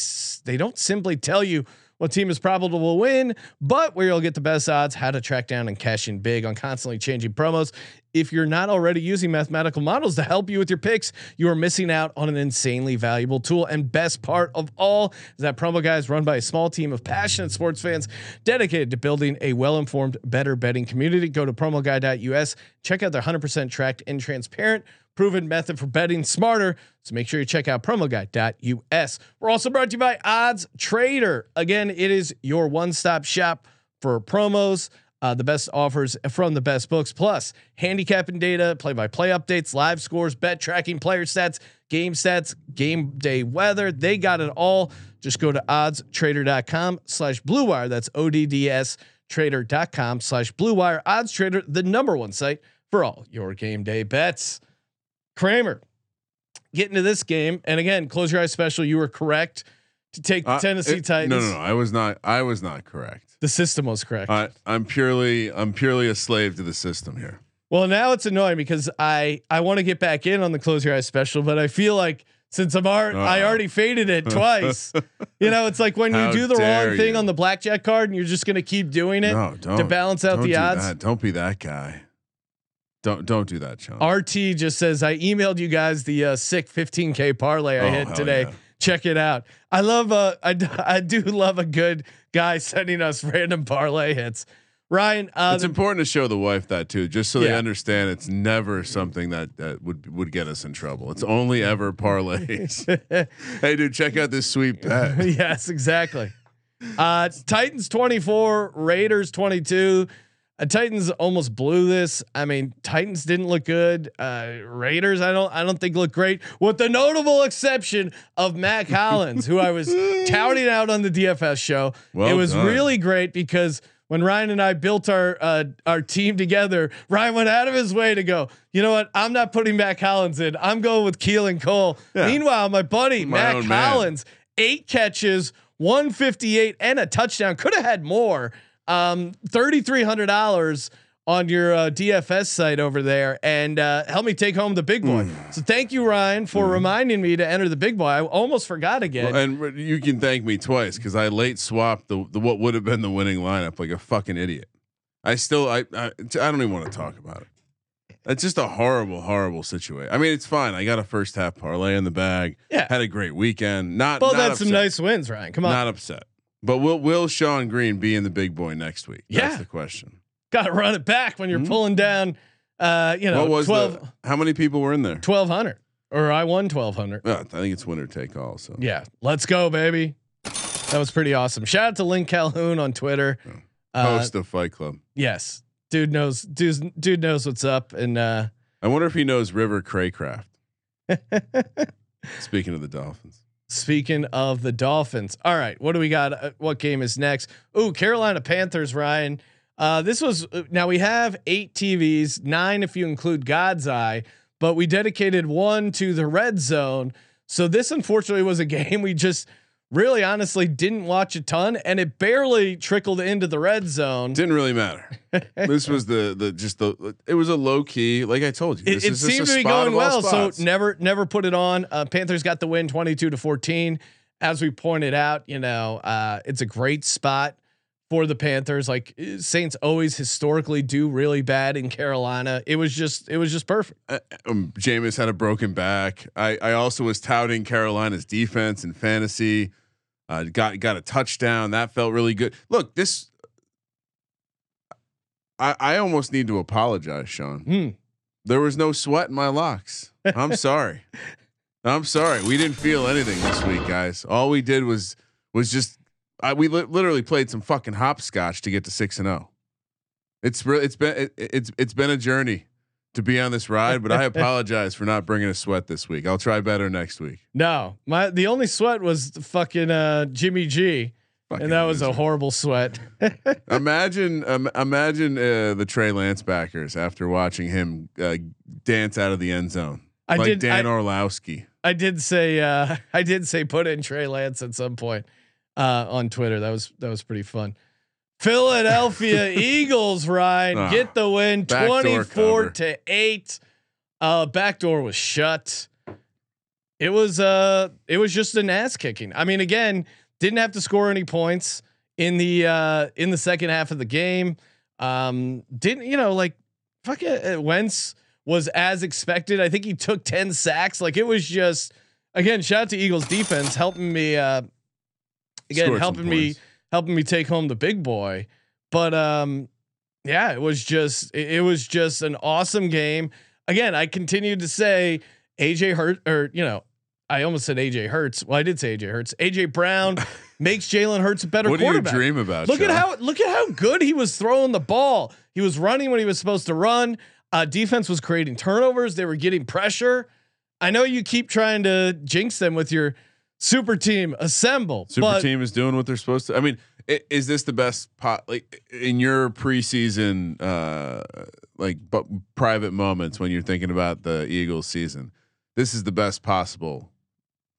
[0.45, 1.65] they don't simply tell you
[1.97, 5.21] what team is probable to win, but where you'll get the best odds, how to
[5.21, 7.73] track down and cash in big on constantly changing promos.
[8.13, 11.55] If you're not already using mathematical models to help you with your picks, you are
[11.55, 13.65] missing out on an insanely valuable tool.
[13.65, 16.93] And best part of all is that Promo Guy is run by a small team
[16.93, 18.07] of passionate sports fans
[18.45, 21.27] dedicated to building a well-informed, better betting community.
[21.27, 26.75] Go to promoguy.us, check out their 100% tracked and transparent proven method for betting smarter.
[27.03, 29.19] So make sure you check out promoguy.us.
[29.39, 31.47] We're also brought to you by Odds Trader.
[31.55, 33.67] Again, it is your one-stop shop
[34.01, 34.89] for promos.
[35.21, 40.35] Uh, the best offers from the best books, plus handicapping data, play-by-play updates, live scores,
[40.35, 43.91] bet tracking, player stats, game stats, game day weather.
[43.91, 44.91] They got it all.
[45.21, 47.87] Just go to oddstrader.com slash blue wire.
[47.87, 48.97] That's O-D-D-S
[49.29, 51.01] trader.com slash blue wire.
[51.05, 52.59] Odds Trader, the number one site
[52.91, 54.59] for all your game day bets.
[55.35, 55.81] Kramer,
[56.73, 57.61] get into this game.
[57.65, 58.85] And again, close your eyes special.
[58.85, 59.63] You were correct
[60.13, 61.29] to take the Uh, Tennessee it- Titans.
[61.29, 61.59] No, no, no.
[61.59, 62.17] I was not.
[62.23, 63.35] I was not correct.
[63.41, 64.29] The system was correct.
[64.31, 65.51] I, I'm purely.
[65.51, 67.39] I'm purely a slave to the system here.
[67.69, 70.85] well, now it's annoying because I I want to get back in on the close
[70.85, 73.47] your eyes special, but I feel like since I'm already, I Uh-oh.
[73.49, 74.93] already faded it twice.
[75.41, 77.19] you know, it's like when you do the wrong thing you.
[77.19, 80.23] on the blackjack card and you're just going to keep doing it No, to balance
[80.23, 80.87] out the do odds.
[80.87, 80.99] that.
[80.99, 82.03] Don't be that guy.
[83.05, 84.03] Don't don't do that, Sean.
[84.03, 88.15] RT just says I emailed you guys the uh, sick 15k parlay I Oh, hit
[88.15, 88.41] today.
[88.47, 88.51] yeah.
[88.79, 89.45] Check it out.
[89.71, 94.47] I love uh I, I do love a good guy sending us random parlay hits.
[94.89, 98.27] Ryan, uh, it's important to show the wife that too, just so they understand it's
[98.27, 101.11] never something that that would would get us in trouble.
[101.11, 102.85] It's only ever parlays.
[103.61, 105.23] hey, dude, check out this sweet bet.
[105.27, 106.31] yes, exactly.
[106.97, 110.07] Uh, Titans 24, Raiders 22.
[110.57, 112.23] Uh, Titans almost blew this.
[112.33, 114.09] I mean, Titans didn't look good.
[114.17, 118.87] Uh, Raiders, I don't, I don't think look great, with the notable exception of Mack
[118.89, 119.87] Hollins, who I was
[120.27, 121.93] touting out on the DFS show.
[122.13, 122.65] Well it was done.
[122.65, 127.49] really great because when Ryan and I built our uh, our team together, Ryan went
[127.49, 128.49] out of his way to go.
[128.71, 129.09] You know what?
[129.13, 130.55] I'm not putting Mack Hollins in.
[130.61, 131.97] I'm going with Keelan Cole.
[132.13, 132.27] Yeah.
[132.27, 133.91] Meanwhile, my buddy My Matt own man.
[133.91, 134.23] Collins,
[134.57, 137.55] eight catches, 158, and a touchdown.
[137.55, 138.51] Could have had more.
[138.87, 140.91] Um, thirty three hundred dollars
[141.27, 145.03] on your uh, DFS site over there, and uh, help me take home the big
[145.03, 145.23] boy.
[145.23, 145.51] Hmm.
[145.51, 148.07] So thank you, Ryan, for reminding me to enter the big boy.
[148.07, 149.33] I almost forgot again.
[149.33, 152.75] Well, and you can thank me twice because I late swapped the, the what would
[152.75, 154.69] have been the winning lineup like a fucking idiot.
[155.23, 157.47] I still I I, I don't even want to talk about it.
[158.23, 160.11] That's just a horrible, horrible situation.
[160.11, 160.73] I mean, it's fine.
[160.73, 162.57] I got a first half parlay in the bag.
[162.71, 162.87] Yeah.
[162.89, 163.99] had a great weekend.
[163.99, 165.53] Not well, not that's some nice wins, Ryan.
[165.53, 166.23] Come on, Not upset.
[166.65, 169.23] But will will Sean Green be in the big boy next week?
[169.27, 169.41] Yeah.
[169.41, 170.19] That's the question.
[170.51, 172.37] got to run it back when you're pulling down.
[172.79, 175.13] Uh, you know, what was 12, the, how many people were in there?
[175.13, 175.77] 1200
[176.11, 177.23] or I won 1200.
[177.23, 178.57] Well, I think it's winner take all.
[178.57, 180.15] So Yeah, let's go, baby.
[180.43, 181.65] That was pretty awesome.
[181.65, 183.37] Shout out to Link Calhoun on Twitter.
[183.93, 184.97] Uh, host of Fight Club.
[185.13, 187.93] yes, dude knows dude, dude knows what's up.
[187.93, 188.47] And uh,
[188.81, 190.45] I wonder if he knows River Cracraft.
[192.39, 193.44] Speaking of the Dolphins.
[193.67, 196.33] Speaking of the Dolphins, all right, what do we got?
[196.33, 197.49] Uh, what game is next?
[197.77, 198.93] Ooh, Carolina Panthers.
[198.93, 199.41] Ryan,
[199.77, 204.23] uh, this was uh, now we have eight TVs, nine if you include God's Eye,
[204.59, 207.13] but we dedicated one to the red zone.
[207.47, 209.47] So this unfortunately was a game we just
[209.95, 214.33] really honestly didn't watch a ton, and it barely trickled into the red zone.
[214.33, 215.09] Didn't really matter.
[215.55, 218.25] this was the the just the it was a low key.
[218.25, 220.97] Like I told you, it, this it is seemed to be going well, so never
[220.99, 221.85] never put it on.
[221.89, 223.99] Uh, Panthers got the win, twenty two to fourteen.
[224.41, 227.55] As we pointed out, you know, uh, it's a great spot
[228.09, 228.87] for the Panthers.
[228.87, 232.61] Like uh, Saints always historically do really bad in Carolina.
[232.67, 233.99] It was just it was just perfect.
[234.09, 236.27] Uh, um, Jameis had a broken back.
[236.35, 239.71] I I also was touting Carolina's defense and fantasy.
[240.27, 242.53] Uh, got got a touchdown that felt really good.
[242.69, 243.29] Look, this.
[245.59, 247.59] I I almost need to apologize, Sean.
[247.61, 247.89] Hmm.
[248.43, 250.11] There was no sweat in my locks.
[250.23, 251.01] I'm sorry.
[251.83, 252.43] I'm sorry.
[252.43, 254.25] We didn't feel anything this week, guys.
[254.25, 255.15] All we did was
[255.53, 255.99] was just
[256.41, 259.49] I, we li- literally played some fucking hopscotch to get to six and zero.
[260.43, 262.65] It's really it's been it, it's it's been a journey
[263.15, 266.27] to be on this ride, but I apologize for not bringing a sweat this week.
[266.27, 267.39] I'll try better next week.
[267.53, 271.13] No, my the only sweat was the fucking uh, Jimmy G,
[271.49, 272.99] Fucking and that was a horrible sweat.
[273.69, 278.37] Imagine, um, imagine uh, the Trey Lance backers after watching him uh,
[278.83, 280.59] dance out of the end zone, I like did.
[280.59, 281.67] Dan I, Orlovsky.
[281.83, 285.27] I did say uh, I did say put in Trey Lance at some point
[285.77, 286.59] uh, on Twitter.
[286.59, 287.75] That was that was pretty fun.
[288.45, 293.59] Philadelphia Eagles, Ryan, Ah, get the win, twenty four to eight.
[294.21, 295.87] Uh, backdoor was shut.
[296.99, 299.33] It was uh, it was just an ass kicking.
[299.35, 300.05] I mean, again,
[300.39, 301.81] didn't have to score any points
[302.17, 304.57] in the uh, in the second half of the game.
[304.99, 306.53] Um, didn't you know like
[307.03, 308.13] fucking uh, Wentz
[308.45, 309.59] was as expected.
[309.59, 311.01] I think he took 10 sacks.
[311.01, 311.93] Like it was just
[312.35, 314.61] again, shout out to Eagles defense helping me uh
[315.69, 316.55] again Scored helping me.
[316.95, 318.47] Helping me take home the big boy.
[318.89, 319.67] But um
[320.23, 323.31] yeah, it was just it, it was just an awesome game.
[323.67, 325.19] Again, I continued to say
[325.59, 326.83] AJ Hurt or you know,
[327.29, 328.45] I almost said AJ Hurts.
[328.45, 329.33] Well, I did say AJ Hurts.
[329.39, 330.17] AJ Brown
[330.59, 331.93] makes Jalen Hurts a better quarterback.
[331.93, 332.69] What do you dream about?
[332.69, 335.33] Look at how look at how good he was throwing the ball.
[335.53, 337.17] He was running when he was supposed to run.
[337.51, 339.15] Uh, defense was creating turnovers.
[339.15, 340.27] They were getting pressure.
[340.81, 343.15] I know you keep trying to jinx them with your
[343.65, 346.55] super team assemble, Super but team is doing what they're supposed to.
[346.55, 351.23] I mean, is this the best pot like in your preseason uh
[351.77, 352.25] like but
[352.55, 355.31] private moments when you're thinking about the Eagles season?
[355.75, 357.11] This is the best possible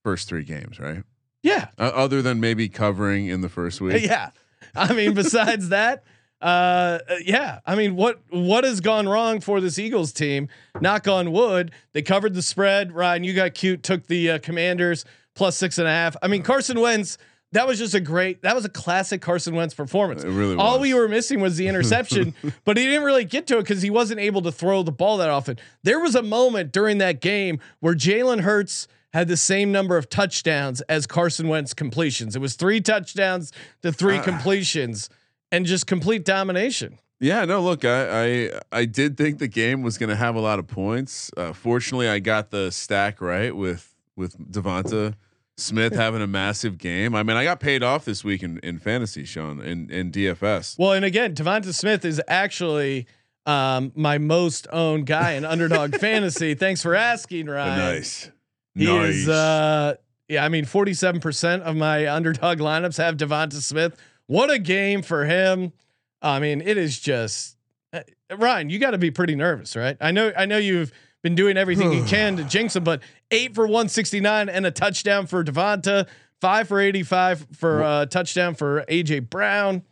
[0.05, 1.03] first 3 games, right?
[1.43, 4.03] yeah, Uh, other than maybe covering in the first week.
[4.05, 4.31] yeah.
[4.75, 6.05] I mean, besides that,
[6.43, 7.61] uh, yeah.
[7.65, 10.49] I mean, what what has gone wrong for this Eagles team?
[10.81, 11.71] Knock on wood.
[11.93, 12.93] They covered the spread.
[12.93, 13.83] Ryan, you got cute.
[13.83, 15.05] Took the uh, Commanders
[15.37, 16.17] plus six and a half.
[16.23, 17.17] I mean, Carson Wentz.
[17.53, 18.43] That was just a great.
[18.43, 20.25] That was a classic Carson Wentz performance.
[20.25, 20.83] It really All was.
[20.83, 23.89] we were missing was the interception, but he didn't really get to it because he
[23.89, 25.57] wasn't able to throw the ball that often.
[25.85, 30.09] There was a moment during that game where Jalen Hurts had the same number of
[30.11, 32.35] touchdowns as Carson Wentz completions.
[32.35, 34.23] It was three touchdowns to three Ah.
[34.25, 35.09] completions,
[35.53, 36.99] and just complete domination.
[37.21, 40.41] Yeah, no, look, I I, I did think the game was going to have a
[40.41, 41.31] lot of points.
[41.37, 45.15] Uh, fortunately, I got the stack right with with Devonta
[45.59, 47.15] Smith having a massive game.
[47.15, 50.79] I mean, I got paid off this week in, in fantasy, Sean, in, in DFS.
[50.79, 53.07] Well, and again, Devonta Smith is actually
[53.47, 56.55] um, my most owned guy in Underdog Fantasy.
[56.55, 57.79] Thanks for asking, Ryan.
[57.79, 58.31] nice.
[58.75, 59.15] He nice.
[59.15, 59.95] is, uh,
[60.29, 63.97] yeah, I mean, 47% of my underdog lineups have Devonta Smith.
[64.27, 65.73] What a game for him.
[66.21, 67.57] I mean, it is just,
[67.95, 68.01] uh,
[68.37, 69.97] Ryan, you got to be pretty nervous, right?
[70.01, 70.93] I know, I know you've
[71.27, 75.27] been doing everything he can to jinx him, but eight for 169 and a touchdown
[75.27, 76.07] for Devonta,
[76.41, 79.83] five for 85 for a uh, touchdown for AJ Brown.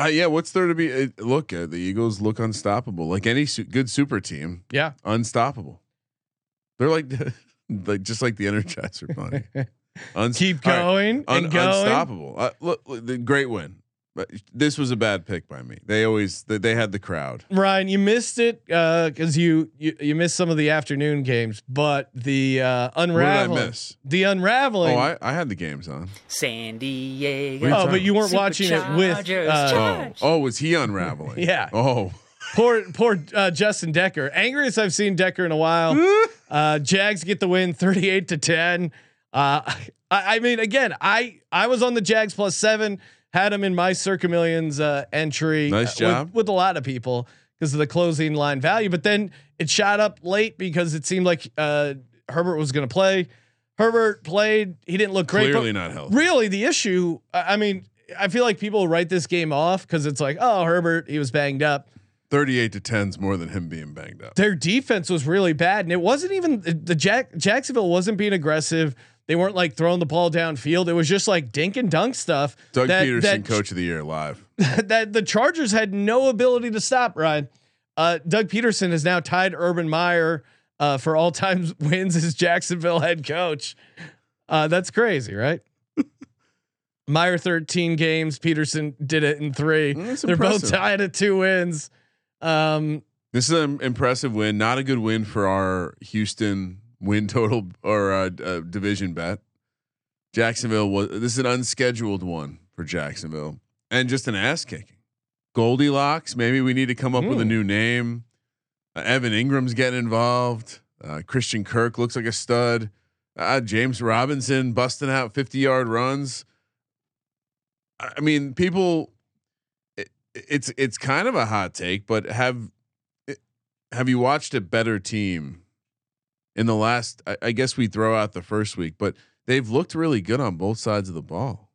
[0.00, 0.92] Uh, yeah, what's there to be?
[0.92, 3.08] Uh, look, uh, the Eagles look unstoppable.
[3.08, 4.92] Like any su- good super team, Yeah.
[5.04, 5.82] unstoppable.
[6.78, 7.12] They're like,
[7.68, 9.42] like just like the Energizer Bunny.
[10.14, 11.66] Uns- Keep all right, going un- and going.
[11.68, 12.34] unstoppable.
[12.38, 13.81] Uh, look, look, the great win,
[14.14, 15.78] but this was a bad pick by me.
[15.86, 17.44] They always they, they had the crowd.
[17.50, 22.10] Ryan, you missed it because you, you you missed some of the afternoon games, but
[22.14, 23.96] the uh, What did I unraveling, miss?
[24.04, 24.94] the unraveling.
[24.96, 26.08] Oh, I, I had the games on.
[26.28, 27.70] San Diego.
[27.74, 29.48] oh, but you weren't watching it with Superchargers.
[29.48, 31.38] uh, Oh, oh, was he unraveling?
[31.42, 31.68] Yeah.
[31.72, 32.12] Oh,
[32.54, 34.30] poor poor uh, Justin Decker.
[34.34, 35.96] Angriest I've seen Decker in a while.
[36.50, 38.92] uh, Jags get the win, thirty-eight to ten.
[39.32, 39.62] Uh,
[40.10, 43.00] I, I mean, again, I I was on the Jags plus seven,
[43.32, 45.70] had him in my Circa Millions uh, entry.
[45.70, 47.26] Nice uh, with- with, a lot of people
[47.58, 48.88] because of the closing line value.
[48.90, 51.94] But then it shot up late because it seemed like uh,
[52.28, 53.28] Herbert was going to play.
[53.78, 54.76] Herbert played.
[54.86, 55.50] He didn't look great.
[55.50, 56.14] clearly not healthy.
[56.14, 57.86] really the issue i I mean
[58.18, 61.30] i feel like people write this game off because it's like oh herbert he was
[61.30, 61.88] banged up
[62.30, 64.34] Thirty-eight to tens more than him being banged up.
[64.36, 68.94] their defense was really bad and it wasn't even the Jack, jacksonville wasn't being aggressive
[69.28, 72.56] they weren't like throwing the ball downfield it was just like dink and dunk stuff
[72.72, 74.44] Doug that, Pederson, that, coach of the year, live.
[74.56, 77.48] that the chargers had no ability to stop ryan
[77.96, 80.42] uh, doug pederson is now tied urban meyer
[80.80, 83.76] uh, for all time wins as jacksonville head coach
[84.48, 85.60] uh, that's crazy right
[87.08, 88.38] Meyer 13 games.
[88.38, 89.92] Pederson did it in three.
[89.92, 91.90] That's They're both tied at two wins.
[92.40, 94.56] Um, This is an impressive win.
[94.56, 99.40] Not a good win for our Houston win total or uh, uh, division bet.
[100.32, 103.58] Jacksonville was this is an unscheduled one for Jacksonville
[103.90, 104.96] and just an ass kicking.
[105.54, 106.34] Goldilocks.
[106.34, 107.48] Maybe we need to come up with a Hmm.
[107.48, 108.24] new name.
[108.96, 110.80] Uh, Evan Engram's getting involved.
[111.02, 112.90] Uh, Christian Kirk looks like a stud.
[113.36, 116.44] Uh, James Robinson busting out fifty yard runs.
[118.00, 119.10] I I mean, people.
[119.96, 122.70] It, it's it's kind of a hot take, but have
[123.92, 125.61] have you watched a better team
[126.56, 127.22] in the last?
[127.26, 129.14] I, I guess we throw out the first week, but
[129.46, 131.70] they've looked really good on both sides of the ball.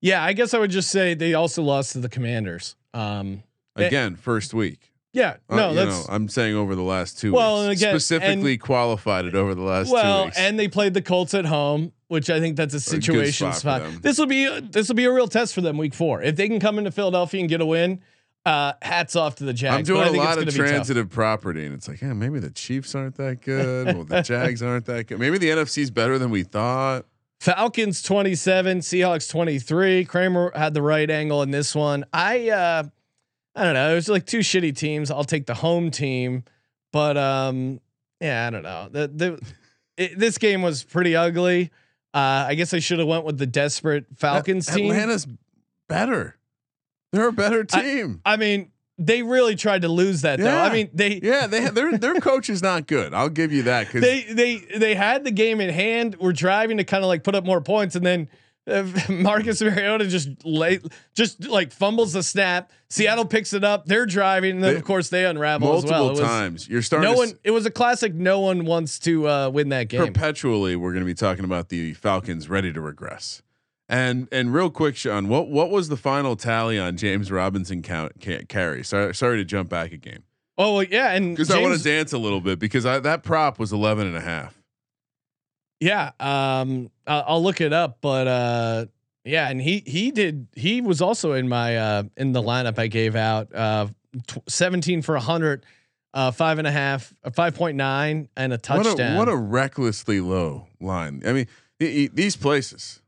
[0.00, 2.76] yeah, I guess I would just say they also lost to the Commanders.
[2.94, 3.42] Um,
[3.76, 4.92] Again, first week.
[5.12, 7.32] yeah, Uh, no, that's know, I'm saying over the last two.
[7.32, 7.62] Well, weeks.
[7.64, 10.36] and again- specifically qualified it over the last two well, weeks.
[10.38, 14.02] and they played the Colts at home, which I think that's a situation spot spot.
[14.02, 16.20] This will be this will be a real test for them week four.
[16.22, 18.00] If they can come into Philadelphia and get a win,
[18.46, 19.76] uh, hats off to the Jags.
[19.76, 20.68] I'm doing a lot it's of gonna be tough.
[20.68, 23.86] transitive property, and it's like, yeah, maybe the Chiefs aren't that good.
[23.94, 25.18] well, the Jags aren't that good.
[25.18, 27.04] Maybe the NFC's better than we thought.
[27.40, 30.04] Falcons 27, Seahawks 23.
[30.04, 32.04] Kramer had the right angle in this one.
[32.12, 32.82] I uh
[33.56, 33.92] I don't know.
[33.92, 35.10] It was like two shitty teams.
[35.10, 36.44] I'll take the home team,
[36.92, 37.80] but um
[38.20, 38.88] yeah, I don't know.
[38.90, 39.40] The the
[39.96, 41.70] it, this game was pretty ugly.
[42.12, 44.90] Uh I guess I should have went with the desperate Falcons A- team.
[44.92, 45.26] Atlanta's
[45.88, 46.36] better.
[47.12, 48.20] They're a better team.
[48.24, 50.44] I mean, they really tried to lose that though.
[50.44, 50.62] Yeah.
[50.64, 53.14] I mean, they yeah, they their their coach is not good.
[53.14, 56.16] I'll give you that because they they they had the game in hand.
[56.16, 58.28] Were driving to kind of like put up more points, and then
[58.70, 60.82] uh, Marcus Mariota just late,
[61.14, 62.70] just like fumbles the snap.
[62.90, 63.86] Seattle picks it up.
[63.86, 66.08] They're driving, and then They- of course they unravel multiple as well.
[66.08, 67.10] It was- times you're starting.
[67.10, 67.32] No one.
[67.42, 68.14] It was a classic.
[68.14, 70.04] No one wants to uh, win that game.
[70.12, 73.42] perpetually we're going to be talking about the Falcons ready to regress.
[73.90, 78.12] And and real quick, Sean, what what was the final tally on James Robinson count
[78.22, 78.84] ca- carry?
[78.84, 80.22] Sorry, sorry to jump back a game
[80.58, 83.22] oh well, yeah, and because I want to dance a little bit because I, that
[83.22, 84.54] prop was 11 and a half.
[85.80, 88.86] Yeah, um, I'll, I'll look it up, but uh,
[89.24, 90.46] yeah, and he he did.
[90.54, 93.52] He was also in my uh, in the lineup I gave out.
[93.54, 93.88] Uh,
[94.26, 95.64] tw- seventeen for hundred,
[96.12, 99.16] uh, five and a half, uh, five point nine, and a touchdown.
[99.16, 101.22] What a what a recklessly low line.
[101.26, 101.46] I mean,
[101.80, 102.99] i- i- these places.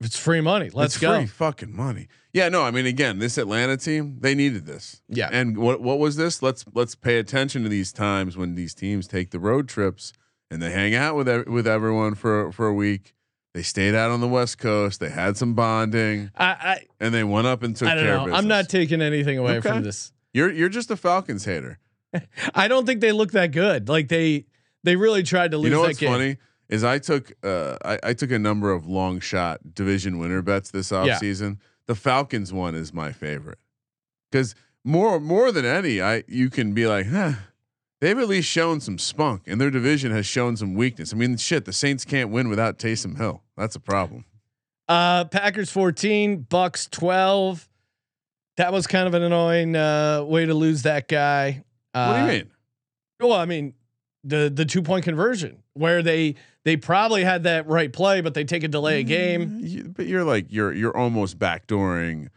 [0.00, 0.70] It's free money.
[0.72, 1.16] Let's it's go.
[1.18, 2.08] Free fucking money.
[2.32, 5.02] Yeah, no, I mean, again, this Atlanta team, they needed this.
[5.08, 5.28] Yeah.
[5.32, 6.42] And what what was this?
[6.42, 10.12] Let's let's pay attention to these times when these teams take the road trips
[10.50, 13.14] and they hang out with with everyone for for a week.
[13.52, 15.00] They stayed out on the West Coast.
[15.00, 18.12] They had some bonding, I and they went up and took I, I don't care
[18.14, 18.18] know.
[18.20, 18.38] of business.
[18.38, 19.68] I'm not taking anything away Okay.
[19.70, 20.12] from this.
[20.32, 21.80] You're you're just a Falcons hater.
[22.54, 23.88] I don't think they look that good.
[23.88, 24.46] Like they
[24.84, 26.10] they really tried to lose You know that what's game.
[26.12, 26.36] funny
[26.70, 30.70] is I took uh I, I took a number of long shot division winner bets
[30.70, 31.58] this offseason.
[31.86, 33.58] The Falcons one is my favorite
[34.30, 34.54] because
[34.84, 37.32] more more than any, I you can be like, huh,
[38.00, 41.12] they've at least shown some spunk, and their division has shown some weakness.
[41.12, 43.42] I mean, shit, the Saints can't win without Taysom Hill.
[43.56, 44.24] That's a problem.
[44.88, 47.68] Uh, Packers 14, Bucs 12.
[48.56, 51.62] That was kind of an annoying uh, way to lose that guy.
[51.94, 52.50] Uh, what do you mean?
[53.20, 53.74] Well, I mean,
[54.24, 58.44] the the two point conversion where they they probably had that right play, but they
[58.44, 59.60] take a delay a game.
[59.62, 62.28] You, but you're like you're you're almost backdooring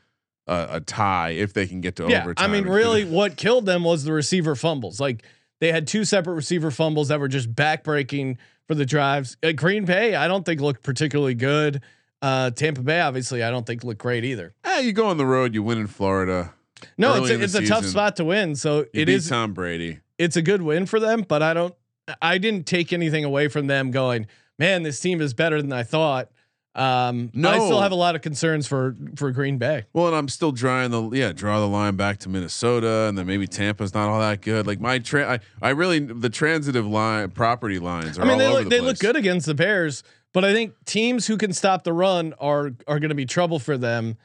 [0.47, 2.33] a, a tie if they can get to overtime.
[2.37, 4.99] Yeah, I mean, really, what killed them was the receiver fumbles.
[4.99, 5.23] Like
[5.59, 9.37] they had two separate receiver fumbles that were just backbreaking for the drives.
[9.43, 11.81] Uh, Green Bay, I don't think looked particularly good.
[12.21, 14.53] Uh, Tampa Bay, obviously, I don't think looked great either.
[14.63, 16.53] Ah, you go on the road, you win in Florida.
[16.97, 18.55] No, it's a, it's a tough spot to win.
[18.55, 19.29] So You it is.
[19.29, 19.99] Tom Brady.
[20.17, 21.75] It's a good win for them, but I don't.
[22.21, 23.91] I didn't take anything away from them.
[23.91, 24.27] Going,
[24.59, 26.29] man, this team is better than I thought.
[26.75, 29.85] Um, I still have a lot of concerns for for Green Bay.
[29.93, 33.27] Well, and I'm still drawing the yeah draw the line back to Minnesota, and then
[33.27, 34.65] maybe Tampa's not all that good.
[34.65, 38.39] Like my tra- I, I really the transitive line property lines are I mean, all
[38.39, 38.87] they over look the they place.
[38.87, 42.71] look good against the Bears, but I think teams who can stop the run are
[42.87, 44.17] are going to be trouble for them.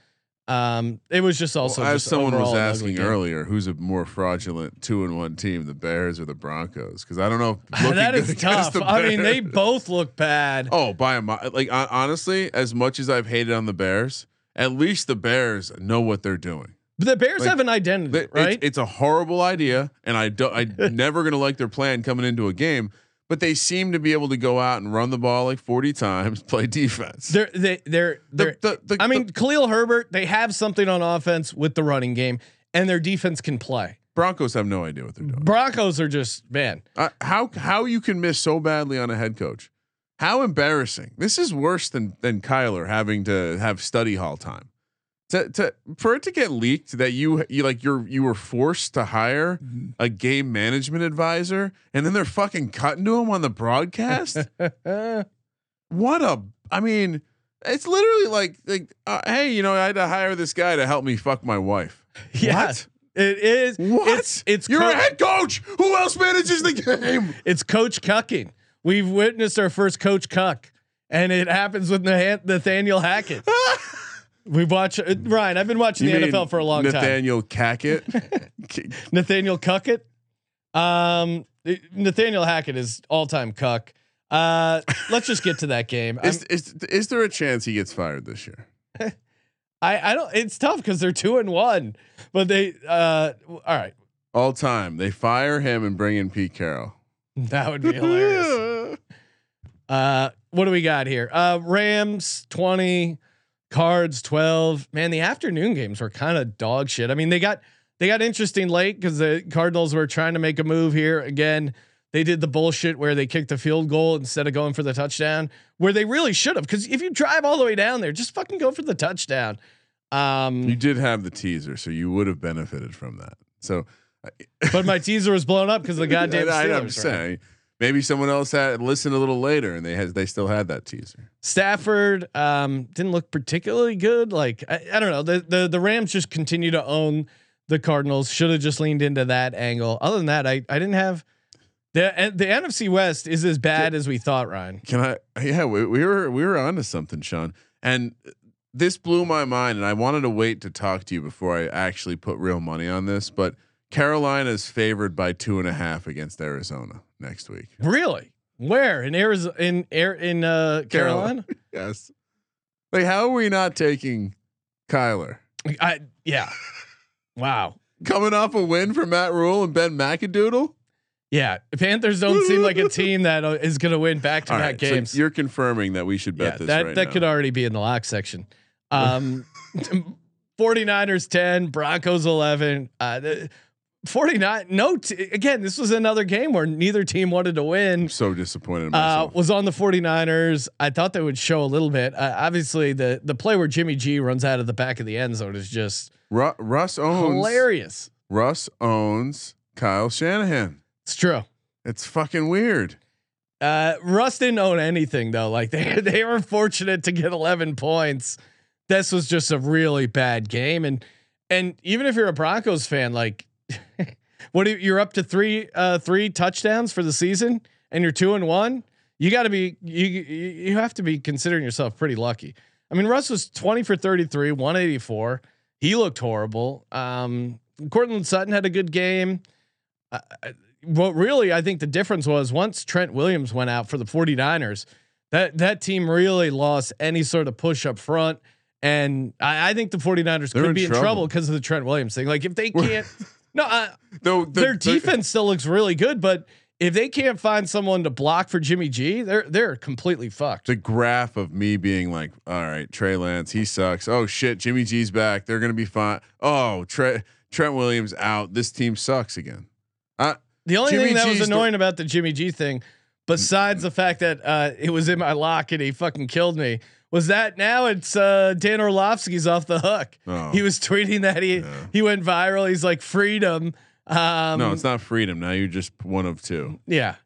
[0.49, 3.45] Um, it was just also Well, as just someone was overall an ugly asking earlier,
[3.45, 7.05] who's a more fraudulent two and one team, the Bears or the Broncos?
[7.05, 7.61] Because I don't know.
[7.93, 8.75] that is tough.
[8.81, 10.69] I mean, they both look bad.
[10.73, 14.27] Oh, by a mi- like hon- honestly, as much as I've hated on the Bears,
[14.57, 16.75] at least the Bears know what they're doing.
[16.99, 18.53] But the Bears like, have an identity, They- right?
[18.55, 20.55] It's, it's a horrible idea, and I don't.
[20.81, 22.91] I'm never gonna like their plan coming into a game.
[23.29, 25.93] But they seem to be able to go out and run the ball like forty
[25.93, 27.29] times, play defense.
[27.29, 28.57] they're they they're they're.
[28.61, 30.11] the, the, I mean, the Khalil Herbert.
[30.11, 32.39] They have something on offense with the running game,
[32.73, 33.99] and their defense can play.
[34.15, 35.45] Broncos have no idea what they're doing.
[35.45, 36.83] Broncos are just man.
[36.97, 39.71] Uh, how how you can miss so badly on a head coach?
[40.19, 41.13] How embarrassing!
[41.17, 44.71] This is worse than than Kyler having to have study hall time.
[45.31, 48.95] To, to for it to get leaked that you you like you're you were forced
[48.95, 49.61] to hire
[49.99, 54.39] a game management advisor and then they're fucking cutting to him on the broadcast.
[55.91, 57.21] what a I mean,
[57.65, 60.87] it's literally like like uh, hey, you know, I had to hire this guy to
[60.87, 62.05] help me fuck my wife.
[62.33, 62.73] Yeah,
[63.15, 63.79] it is.
[63.79, 64.19] What?
[64.19, 65.59] It's it's you're co- a head coach.
[65.79, 67.35] Who else manages the game?
[67.45, 68.51] It's coach cucking.
[68.83, 70.73] We've witnessed our first coach cuck,
[71.11, 73.47] and it happens with Nathaniel Hackett.
[74.49, 75.57] We've watched uh, Ryan.
[75.59, 76.93] I've been watching You the NFL for a long time.
[76.95, 78.03] Nathaniel Cackett.
[79.13, 80.01] Nathaniel Cuckett.
[80.75, 81.45] Um,
[81.93, 83.93] Nathaniel Hackett is all time cuck.
[84.31, 84.81] Uh,
[85.11, 86.19] let's just get to that game.
[86.25, 88.67] Is, is is there a chance he gets fired this year?
[89.81, 90.35] I I don't.
[90.35, 91.97] It's tough because they're two and one,
[92.33, 92.75] but they.
[92.87, 93.95] Uh, all right,
[94.35, 96.95] All time, they fire him and bring in Pete Carroll.
[97.37, 98.99] that would be hilarious.
[99.89, 101.31] Uh, what do we got here?
[101.33, 103.17] Uh, Rams twenty,
[103.71, 104.89] Cards twelve.
[104.93, 107.11] Man, the afternoon games were kind of dog shit.
[107.11, 107.61] I mean, they got
[108.01, 111.75] they got interesting late because the Cardinals were trying to make a move here again.
[112.13, 114.95] They did the bullshit where they kicked the field goal instead of going for the
[114.95, 116.65] touchdown, where they really should have.
[116.65, 119.59] Because if you drive all the way down there, just fucking go for the touchdown.
[120.11, 123.35] Um, You did have the teaser, so you would have benefited from that.
[123.61, 123.85] So,
[124.73, 126.71] but my teaser was blown up because the goddamn I, Steelers.
[126.77, 126.93] am right?
[126.93, 127.39] saying
[127.81, 130.85] maybe someone else had listened a little later and they had they still had that
[130.85, 131.31] teaser.
[131.41, 134.33] Stafford um, didn't look particularly good.
[134.33, 137.27] Like I, I don't know, the the the Rams just continue to own
[137.69, 138.31] the Cardinals.
[138.31, 139.99] Should have just leaned into that angle.
[140.01, 141.25] Other than that, I I didn't have
[141.95, 144.49] the the NFC West is as bad as we thought.
[144.49, 145.17] Ryan, Can I?
[145.43, 148.15] Yeah, we, we were we were onto something, Sean, and
[148.75, 149.79] this blew my mind.
[149.79, 152.87] And I wanted to wait to talk to you before I actually put real money
[152.89, 153.55] on this, but
[153.91, 157.69] Carolina is favored by two and a half against Arizona next week.
[157.79, 158.33] really?
[158.57, 159.55] Where in Arizona?
[159.59, 161.45] In air in uh, Carolina?
[161.73, 162.11] Yes.
[162.91, 164.35] Like, how are we not taking
[164.91, 165.39] Kyler?
[165.81, 166.51] I yeah.
[167.37, 167.77] Wow.
[168.05, 170.73] Coming off a win for Matt Rhule and Ben McAdoodle?
[171.31, 174.61] Yeah, Panthers don't seem like a team that uh, going to win back to back
[174.61, 175.17] right, so games.
[175.17, 177.13] you're confirming that we should bet yeah, this that right that now.
[177.13, 178.47] could already be in the lock section.
[178.91, 179.45] Um,
[180.59, 182.89] 49ers 10, Broncos 11.
[182.99, 183.51] Uh, the
[184.09, 188.03] 49 no t- again, this was another game where neither team wanted to win.
[188.03, 190.69] I'm so disappointed in Uh, was on the 49ers.
[190.81, 192.15] I thought they would show a little bit.
[192.15, 195.17] Uh, obviously the the play where Jimmy G runs out of the back of the
[195.17, 198.11] end zone is just Ru- Russ owns hilarious.
[198.31, 200.81] Russ owns Kyle Shanahan.
[201.05, 201.45] It's true.
[201.85, 202.97] It's fucking weird.
[203.61, 205.51] Uh, Russ didn't own anything though.
[205.51, 208.37] Like they they were fortunate to get 11 points.
[208.89, 211.05] This was just a really bad game, and
[211.51, 213.47] and even if you're a Broncos fan, like
[214.53, 217.61] what do you, you're up to three uh three touchdowns for the season,
[217.91, 218.85] and you're two and one.
[219.19, 222.55] you got to be you you have to be considering yourself pretty lucky.
[222.91, 225.43] I mean, Russ was 20 for 33, 184.
[225.81, 226.87] He looked horrible.
[226.91, 227.61] Um,
[227.91, 229.41] Courtland Sutton had a good game.
[230.11, 230.21] Uh,
[230.85, 234.87] what really I think the difference was once Trent Williams went out for the 49ers,
[235.33, 238.39] that that team really lost any sort of push up front.
[238.83, 241.85] And I, I think the 49ers They're could be in trouble because of the Trent
[241.85, 242.27] Williams thing.
[242.27, 243.07] Like if they can't,
[243.55, 243.89] no, uh,
[244.23, 246.47] the- their the- defense still looks really good, but
[246.81, 250.67] if they can't find someone to block for Jimmy G, they're they're completely fucked.
[250.69, 254.07] the graph of me being like, all right, Trey Lance, he sucks.
[254.07, 255.47] Oh shit, Jimmy G's back.
[255.47, 256.21] They're gonna be fine.
[256.41, 258.55] Oh, Trent Trent Williams out.
[258.55, 259.67] This team sucks again.
[260.19, 260.35] Uh,
[260.67, 262.83] The only Jimmy thing that was G's the- annoying about the Jimmy G thing,
[263.27, 266.79] besides the fact that uh, it was in my lock and he fucking killed me,
[267.11, 270.19] was that now it's uh, Dan Orlovsky's off the hook.
[270.27, 270.51] Oh.
[270.51, 272.69] He was tweeting that he he went viral.
[272.69, 273.75] He's like freedom.
[274.07, 275.39] Um, no, it's not freedom.
[275.41, 276.81] Now you're just one of two.
[276.87, 277.17] Yeah,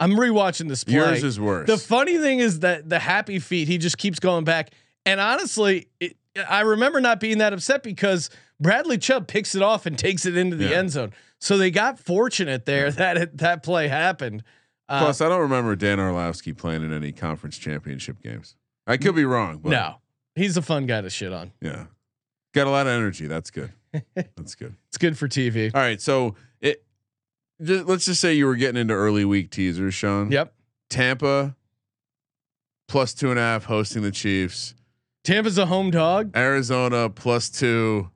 [0.00, 0.94] I'm rewatching this play.
[0.94, 1.66] Yours is worse.
[1.66, 4.70] The funny thing is that the happy feet, he just keeps going back.
[5.06, 6.16] And honestly, it,
[6.48, 8.28] I remember not being that upset because
[8.60, 10.76] Bradley Chubb picks it off and takes it into the Yeah.
[10.78, 11.12] end zone.
[11.40, 14.42] So they got fortunate there that it, that play happened.
[14.88, 18.56] Uh, Plus, I don't remember Dan Orlovsky playing in any conference championship games.
[18.86, 19.96] I could be wrong, but no,
[20.34, 21.52] he's a fun guy to shit on.
[21.60, 21.86] yeah,
[22.52, 23.26] got a lot of energy.
[23.26, 23.72] That's good.
[24.14, 24.74] That's good.
[24.88, 25.72] It's good for TV.
[25.74, 26.84] All right, so it.
[27.62, 30.30] Just, let's just say you were getting into early week teasers, Sean.
[30.30, 30.52] Yep.
[30.90, 31.54] Tampa
[32.88, 34.74] plus two and a half hosting the Chiefs.
[35.22, 36.36] Tampa's a home dog.
[36.36, 38.10] Arizona plus two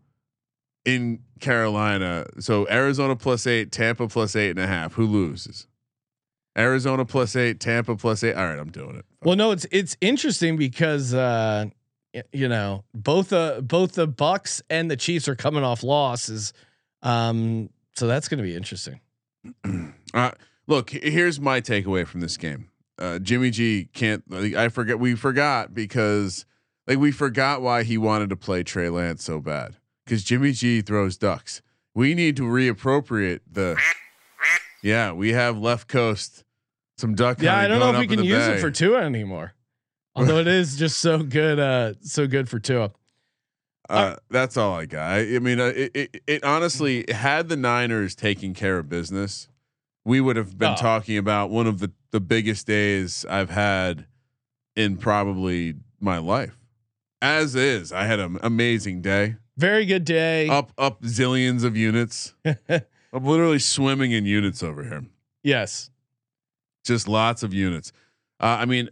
[0.84, 2.26] in Carolina.
[2.40, 4.94] So Arizona plus eight, Tampa plus eight and a half.
[4.94, 5.67] Who loses?
[6.59, 8.34] Arizona plus eight, Tampa plus eight.
[8.34, 9.04] All right, I'm doing it.
[9.22, 11.66] Well, no, it's it's interesting because uh,
[12.32, 16.52] you know both uh both the Bucs and the Chiefs are coming off losses,
[17.02, 19.00] um, so that's going to be interesting.
[20.14, 20.30] Uh,
[20.66, 22.70] look, here's my takeaway from this game.
[22.98, 24.24] Uh, Jimmy G can't.
[24.32, 24.98] I forget.
[24.98, 26.46] We forgot because
[26.86, 30.80] like we forgot why he wanted to play Trey Lance so bad because Jimmy G
[30.80, 31.61] throws ducks.
[31.94, 33.76] We need to reappropriate the.
[34.82, 36.44] Yeah, we have left coast
[36.99, 37.40] some duck.
[37.40, 39.55] Yeah, I don't know if we can use it for Tua anymore.
[40.14, 42.90] Although it is just so good, uh, so good for Tua.
[43.88, 45.11] Uh, that's all I got.
[45.12, 49.49] I, I mean, uh, it, it, it honestly had the Niners taking care of business,
[50.05, 50.76] we would have been Oh.
[50.76, 54.07] talking about one of the the biggest days I've had
[54.76, 56.57] in probably my life.
[57.20, 59.36] As is, I had an amazing day.
[59.57, 60.49] Very good day.
[60.49, 62.34] Up up zillions of units.
[62.44, 65.05] I'm literally swimming in units over here.
[65.42, 65.90] yes.
[66.89, 67.93] Just lots of units.
[68.41, 68.89] Uh, I mean,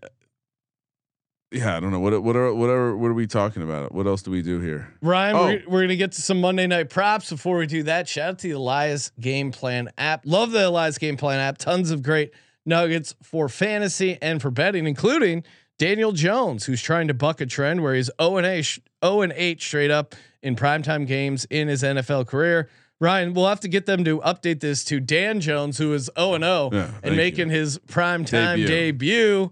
[1.53, 3.93] yeah, I don't know what what are whatever what are we talking about?
[3.93, 4.93] What else do we do here?
[5.01, 5.45] Ryan, Oh.
[5.47, 7.31] we're, we're gonna get to some Monday night props.
[7.31, 10.23] Before we do that, shout out to the Elias Game Plan app.
[10.27, 11.57] Love the Elias Game Plan app.
[11.59, 12.33] Tons of great
[12.67, 15.45] nuggets for fantasy and for betting, including
[15.79, 19.33] Daniel Jones, who's trying to buck a trend where he's 0 and 8, 0 and
[19.37, 22.69] 8 straight up in primetime games in his NFL career.
[23.01, 26.35] Ryan, we'll have to get them to update this to Dan Jones, who is 0
[26.35, 28.67] and 0 and making his primetime Debut.
[28.67, 29.51] debut.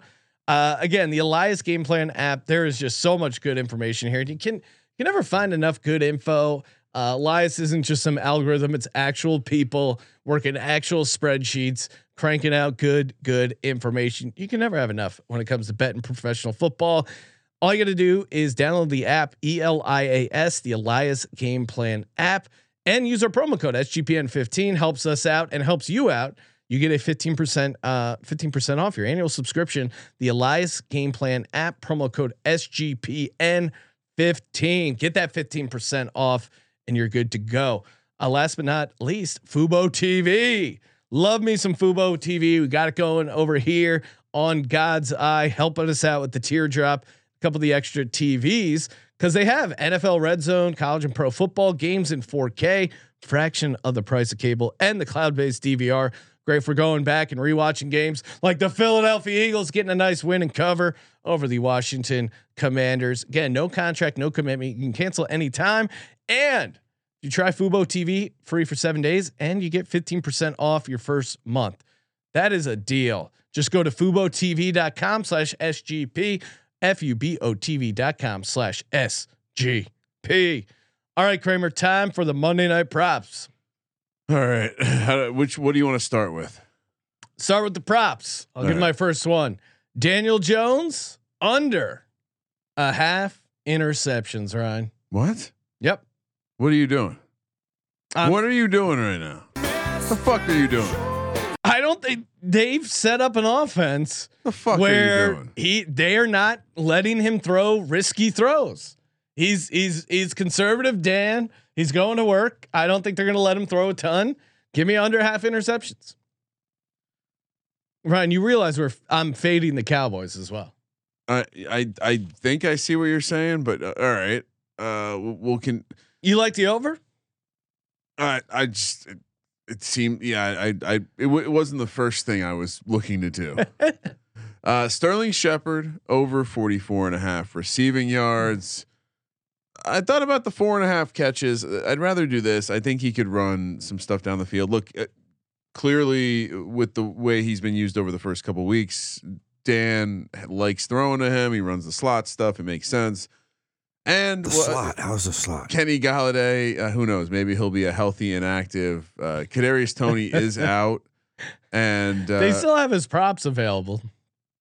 [0.49, 2.47] Uh, again, the Elias Game Plan app.
[2.47, 4.21] There is just so much good information here.
[4.21, 4.61] You can you
[4.99, 6.65] can never find enough good info.
[6.95, 13.15] Uh, Elias isn't just some algorithm; it's actual people working actual spreadsheets, cranking out good
[13.23, 14.33] good information.
[14.37, 17.09] You can never have enough when it comes to betting professional football.
[17.63, 20.73] All you got to do is download the app E L I A S, the
[20.73, 22.49] Elias Game Plan app,
[22.87, 24.77] and use our promo code SGPN15.
[24.77, 26.39] Helps us out and helps you out.
[26.69, 29.91] You get a 15% uh 15% off your annual subscription.
[30.19, 33.69] The Elias Game Plan app promo code SGPN15.
[34.99, 36.51] Get that 15% off
[36.87, 37.85] and you're good to go.
[38.21, 40.79] Uh, last but not least, Fubo TV.
[41.11, 42.61] Love me some Fubo TV.
[42.61, 47.05] We got it going over here on God's Eye, helping us out with the teardrop,
[47.07, 48.89] a couple of the extra TVs
[49.19, 52.93] because they have NFL Red Zone, college and pro football games in 4K,
[53.23, 56.13] fraction of the price of cable, and the cloud-based DVR.
[56.47, 60.43] Great for going back and rewatching games like the Philadelphia Eagles getting a nice win
[60.43, 60.95] and cover
[61.25, 63.23] over the Washington Commanders.
[63.23, 64.77] Again, no contract, no commitment.
[64.77, 65.89] You can cancel anytime.
[66.29, 66.79] And
[67.23, 71.39] you try Fubo TV free for seven days and you get 15% off your first
[71.47, 71.83] month.
[72.35, 73.33] That is a deal.
[73.55, 76.43] Just go to FuboTV.com slash SGP,
[76.83, 80.67] F-U-B-O-TV.com slash SGP.
[81.17, 83.49] All right, Kramer, time for the Monday night props.
[84.29, 86.61] All right, How which what do you want to start with?
[87.39, 88.47] Start with the props.
[88.55, 88.81] I'll All give right.
[88.89, 89.59] my first one.
[89.99, 92.05] Daniel Jones under
[92.77, 94.91] a half interceptions, Ryan.
[95.11, 95.53] What?
[95.81, 96.05] Yep.
[96.57, 97.19] What are you doing?
[98.17, 99.45] Um, what are you doing right now?
[99.55, 100.95] the fuck are you doing?
[101.65, 106.61] I don't think they've set up an offense The fuck where he they are not
[106.77, 108.97] letting him throw risky throws.
[109.37, 111.51] He's he's he's conservative, Dan.
[111.75, 112.69] He's going to work.
[112.73, 114.37] I don't think they're going to let him throw a ton.
[114.73, 116.15] Give me under half interceptions.
[118.05, 120.75] Ryan, you realize we're I'm fading the Cowboys as well.
[121.27, 124.45] I I I think I see what you're saying, but uh, all right.
[124.79, 125.85] Uh, we'll, we'll can.
[126.21, 126.99] You like the over?
[128.19, 129.09] I I just
[129.69, 133.21] it, seemed yeah I I it, w- it wasn't the first thing I was looking
[133.21, 133.57] to do.
[134.65, 138.87] uh, Sterling Shepard over 44 and a half receiving yards.
[139.85, 141.65] I thought about the four and a half catches.
[141.65, 142.71] Uh, I'd rather do this.
[142.71, 144.71] I think he could run some stuff down the field.
[144.71, 145.07] Look, uh,
[145.75, 149.21] clearly with the way he's been used over the first couple weeks,
[149.65, 151.53] Dan likes throwing to him.
[151.53, 152.61] He runs the slot stuff.
[152.61, 153.29] It makes sense.
[154.07, 154.95] And The well, slot.
[154.99, 155.69] How's the slot?
[155.71, 157.31] Kenny Golladay, uh, who knows?
[157.31, 159.11] Maybe he'll be a healthy and active.
[159.19, 161.03] Uh, Kadarius Toney is out,
[161.73, 164.03] and uh, they still have his props available.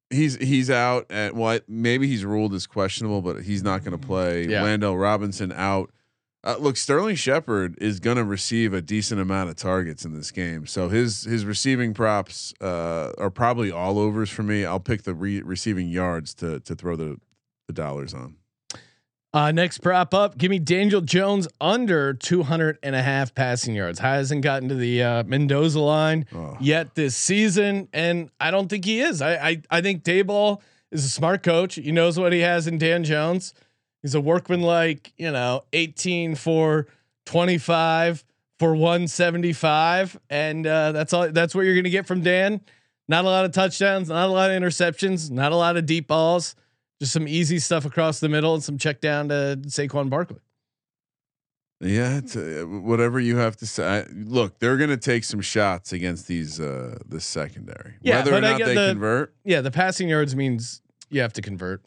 [0.10, 1.12] he's he's out.
[1.12, 4.48] At well, maybe he's ruled as questionable, but he's not going to play.
[4.48, 4.64] Yeah.
[4.64, 5.91] Wan'Dale Robinson out.
[6.46, 10.32] Uh, look, Sterling Shepard is going to receive a decent amount of targets in this
[10.32, 14.64] game, so his his receiving props uh, are probably all overs for me.
[14.64, 17.18] I'll pick the re- receiving yards to to throw the
[17.68, 18.38] the dollars on.
[19.34, 24.00] Uh, next prop up, give me Daniel Jones under 200 and a half passing yards.
[24.00, 26.56] He hasn't gotten to the uh, Mendoza line Oh.
[26.60, 29.24] yet this season, and I don't think he is.
[29.24, 30.62] I I, I think Daboll
[30.92, 31.76] is a smart coach.
[31.76, 33.56] He knows what he has in Dan Jones.
[34.04, 36.86] He's a workman like you know 18 for
[37.26, 38.24] 25
[38.60, 41.32] for 175, and uh, that's all.
[41.32, 42.62] That's what you're going to get from Dan.
[43.08, 46.08] Not a lot of touchdowns, not a lot of interceptions, not a lot of deep
[46.08, 46.56] balls.
[47.04, 50.39] Just some easy stuff across the middle and some check down to Saquon Barkley.
[51.82, 53.86] Yeah, it's, uh, whatever you have to say.
[53.86, 57.95] I- Look, they're going to take some shots against these uh this secondary.
[58.01, 59.36] Yeah, Whether or not they the- convert.
[59.43, 61.84] Yeah, the passing yards means you have to convert.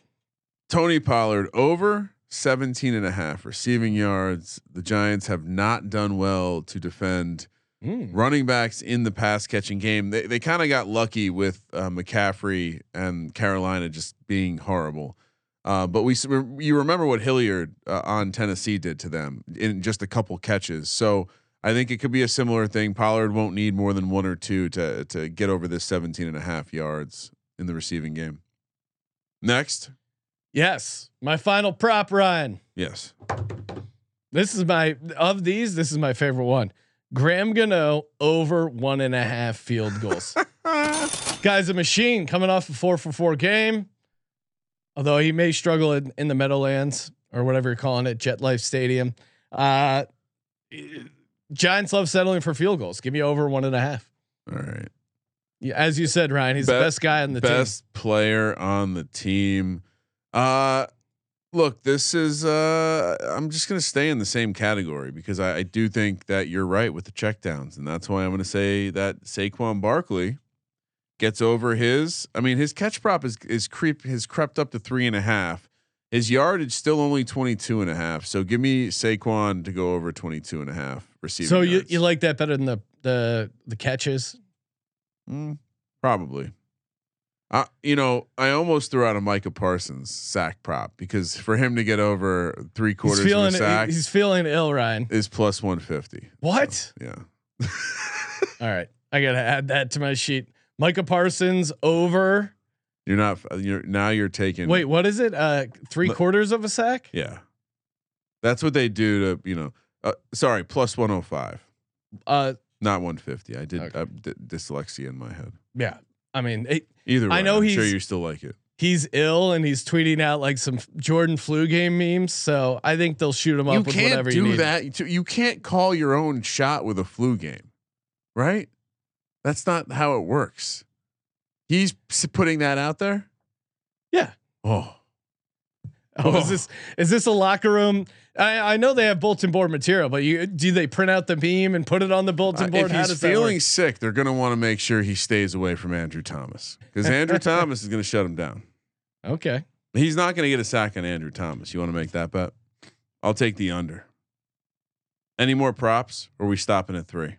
[0.69, 4.61] Tony Pollard over 17 and a half receiving yards.
[4.71, 7.47] The Giants have not done well to defend
[7.87, 8.11] Mm.
[8.13, 10.11] running backs in the pass catching game.
[10.11, 15.17] They they kind of got lucky with uh, McCaffrey and Carolina just being horrible.
[15.65, 16.17] Uh, but we
[16.59, 20.91] you remember what Hilliard uh, on Tennessee did to them in just a couple catches.
[20.91, 21.29] So
[21.63, 22.95] I think it could be a similar thing.
[22.95, 26.37] Pollard won't need more than one or two to to get over this 17 and
[26.37, 28.41] a half yards in the receiving game.
[29.43, 29.91] Next.
[30.53, 32.61] Yes, my final prop, Ryan.
[32.75, 33.13] Yes.
[34.33, 35.75] This is my of these.
[35.75, 36.73] This is my favorite one.
[37.15, 40.37] Graham Gano over one and a half field goals.
[41.43, 43.87] Guy's a machine coming off a four for four game.
[44.97, 48.61] Although he may struggle in, in the Meadowlands or whatever you're calling it, Jet Life
[48.61, 49.15] Stadium.
[49.53, 50.05] Uh,
[51.53, 53.01] Giants love settling for field goals.
[53.01, 54.11] Give me over one and a half.
[54.51, 54.89] All right.
[55.61, 57.51] Yeah, as you said, Ryan, he's the best guy on the team.
[57.51, 59.83] best player on the team.
[60.33, 60.87] Uh
[61.53, 65.63] look, this is uh I'm just gonna stay in the same category because I, I
[65.63, 69.25] do think that you're right with the checkdowns, and that's why I'm gonna say that
[69.25, 70.39] Saquon Barkley
[71.19, 74.79] gets over his I mean his catch prop is is creep has crept up to
[74.79, 75.69] three and a half.
[76.11, 78.25] His yardage still only 22 and a half.
[78.25, 81.49] So give me Saquon to go over 22 and a half receiving.
[81.49, 84.37] So you, you like that better than the the the catches?
[85.29, 85.59] Mm,
[86.01, 86.53] probably.
[87.51, 91.77] Uh, you know, I almost threw out a Micah Parsons sack prop because for him
[91.77, 95.07] to get over three quarters He's feeling of a sack he's feeling ill, Ryan.
[95.11, 96.31] is plus one fifty.
[96.41, 96.93] What?
[97.01, 97.15] Yeah,
[98.61, 100.49] All right, I gotta add that to my sheet.
[100.79, 102.53] Micah Parsons over.
[103.07, 103.39] you're not.
[103.59, 104.69] You're now you're taking.
[104.69, 105.33] Wait, what is it?
[105.33, 107.09] Uh, three quarters of a sack?
[107.13, 107.39] yeah,
[108.43, 109.73] that's what they do to you know.
[110.03, 111.65] Uh, sorry, plus one hundred five,
[112.27, 113.57] Uh, not one fifty.
[113.57, 113.99] I did Okay.
[114.01, 115.53] uh, d- dyslexia in my head.
[115.77, 115.99] yeah.
[116.35, 118.57] I mean, it, Either way, I know I'm sure he's- you still like it.
[118.79, 122.35] he's ill and he's tweeting out like some Jordan flu game memes.
[122.35, 124.57] So I think they'll shoot him up You with can't whatever you do need.
[124.59, 125.01] that.
[125.01, 127.71] You can't call your own shot with a flu game,
[128.35, 128.69] right?
[129.45, 130.85] That's not how it works.
[131.69, 131.95] He's
[132.33, 133.31] putting that out there.
[134.13, 134.33] Yeah.
[134.65, 134.96] Oh,
[136.37, 136.69] Is this
[136.99, 138.07] is this a locker room?
[138.39, 141.37] I, I know they have bulletin board material, but you do they print out the
[141.37, 142.87] meme and put it on the bulletin Uh, board?
[142.87, 145.75] if How he's feeling sick, they're going to want to make sure he stays away
[145.75, 148.63] from Andrew Thomas because Andrew Thomas is going to shut him down.
[149.25, 149.65] Okay.
[149.95, 151.73] He's not going to get a sack on Andrew Thomas.
[151.73, 152.53] You want to make that bet?
[153.23, 154.05] I'll take the under.
[155.39, 156.29] Any more props?
[156.39, 157.37] Or are we stopping at three?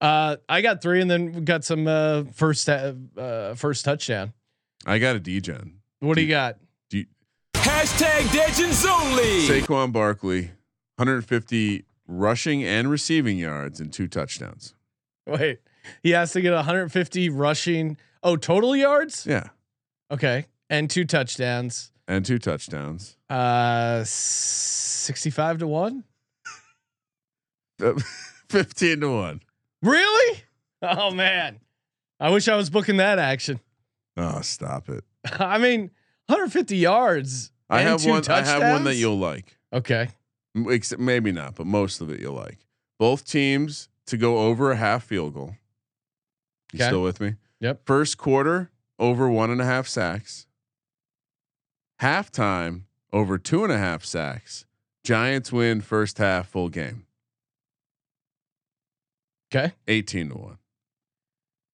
[0.00, 4.32] Uh, I got three, and then we got some uh, first uh, uh, first touchdown.
[4.84, 5.74] I got a DGen.
[6.00, 6.56] What do you got?
[7.62, 9.46] Hashtag Legends Only.
[9.46, 10.50] Saquon Barkley,
[10.96, 14.74] 150 rushing and receiving yards and two touchdowns.
[15.26, 15.60] Wait,
[16.02, 17.96] he has to get 150 rushing.
[18.22, 19.26] Oh, total yards.
[19.26, 19.48] Yeah,
[20.10, 21.92] Okay, and two touchdowns.
[22.08, 23.16] and two touchdowns.
[23.30, 26.04] Uh, 65 to one.
[28.48, 29.40] Fifteen to one.
[29.82, 30.42] Really?
[30.82, 31.60] Oh man,
[32.20, 33.60] I wish I was booking that action.
[34.16, 35.04] Oh, stop it!
[35.40, 35.90] I mean,
[36.32, 37.52] 150 yards.
[37.68, 38.28] I have one.
[38.28, 39.56] I have one that you'll like.
[39.72, 40.08] Okay.
[40.54, 42.58] Except maybe not, but most of it you'll like.
[42.98, 45.54] Both teams to go over a half field goal.
[46.72, 46.86] You Okay.
[46.88, 47.34] still with me?
[47.60, 47.82] Yep.
[47.86, 50.46] First quarter over one and a half sacks.
[52.00, 54.64] Halftime over two and a half sacks.
[55.04, 57.06] Giants win first half full game.
[59.54, 59.72] Okay.
[59.88, 60.58] 18 to 1.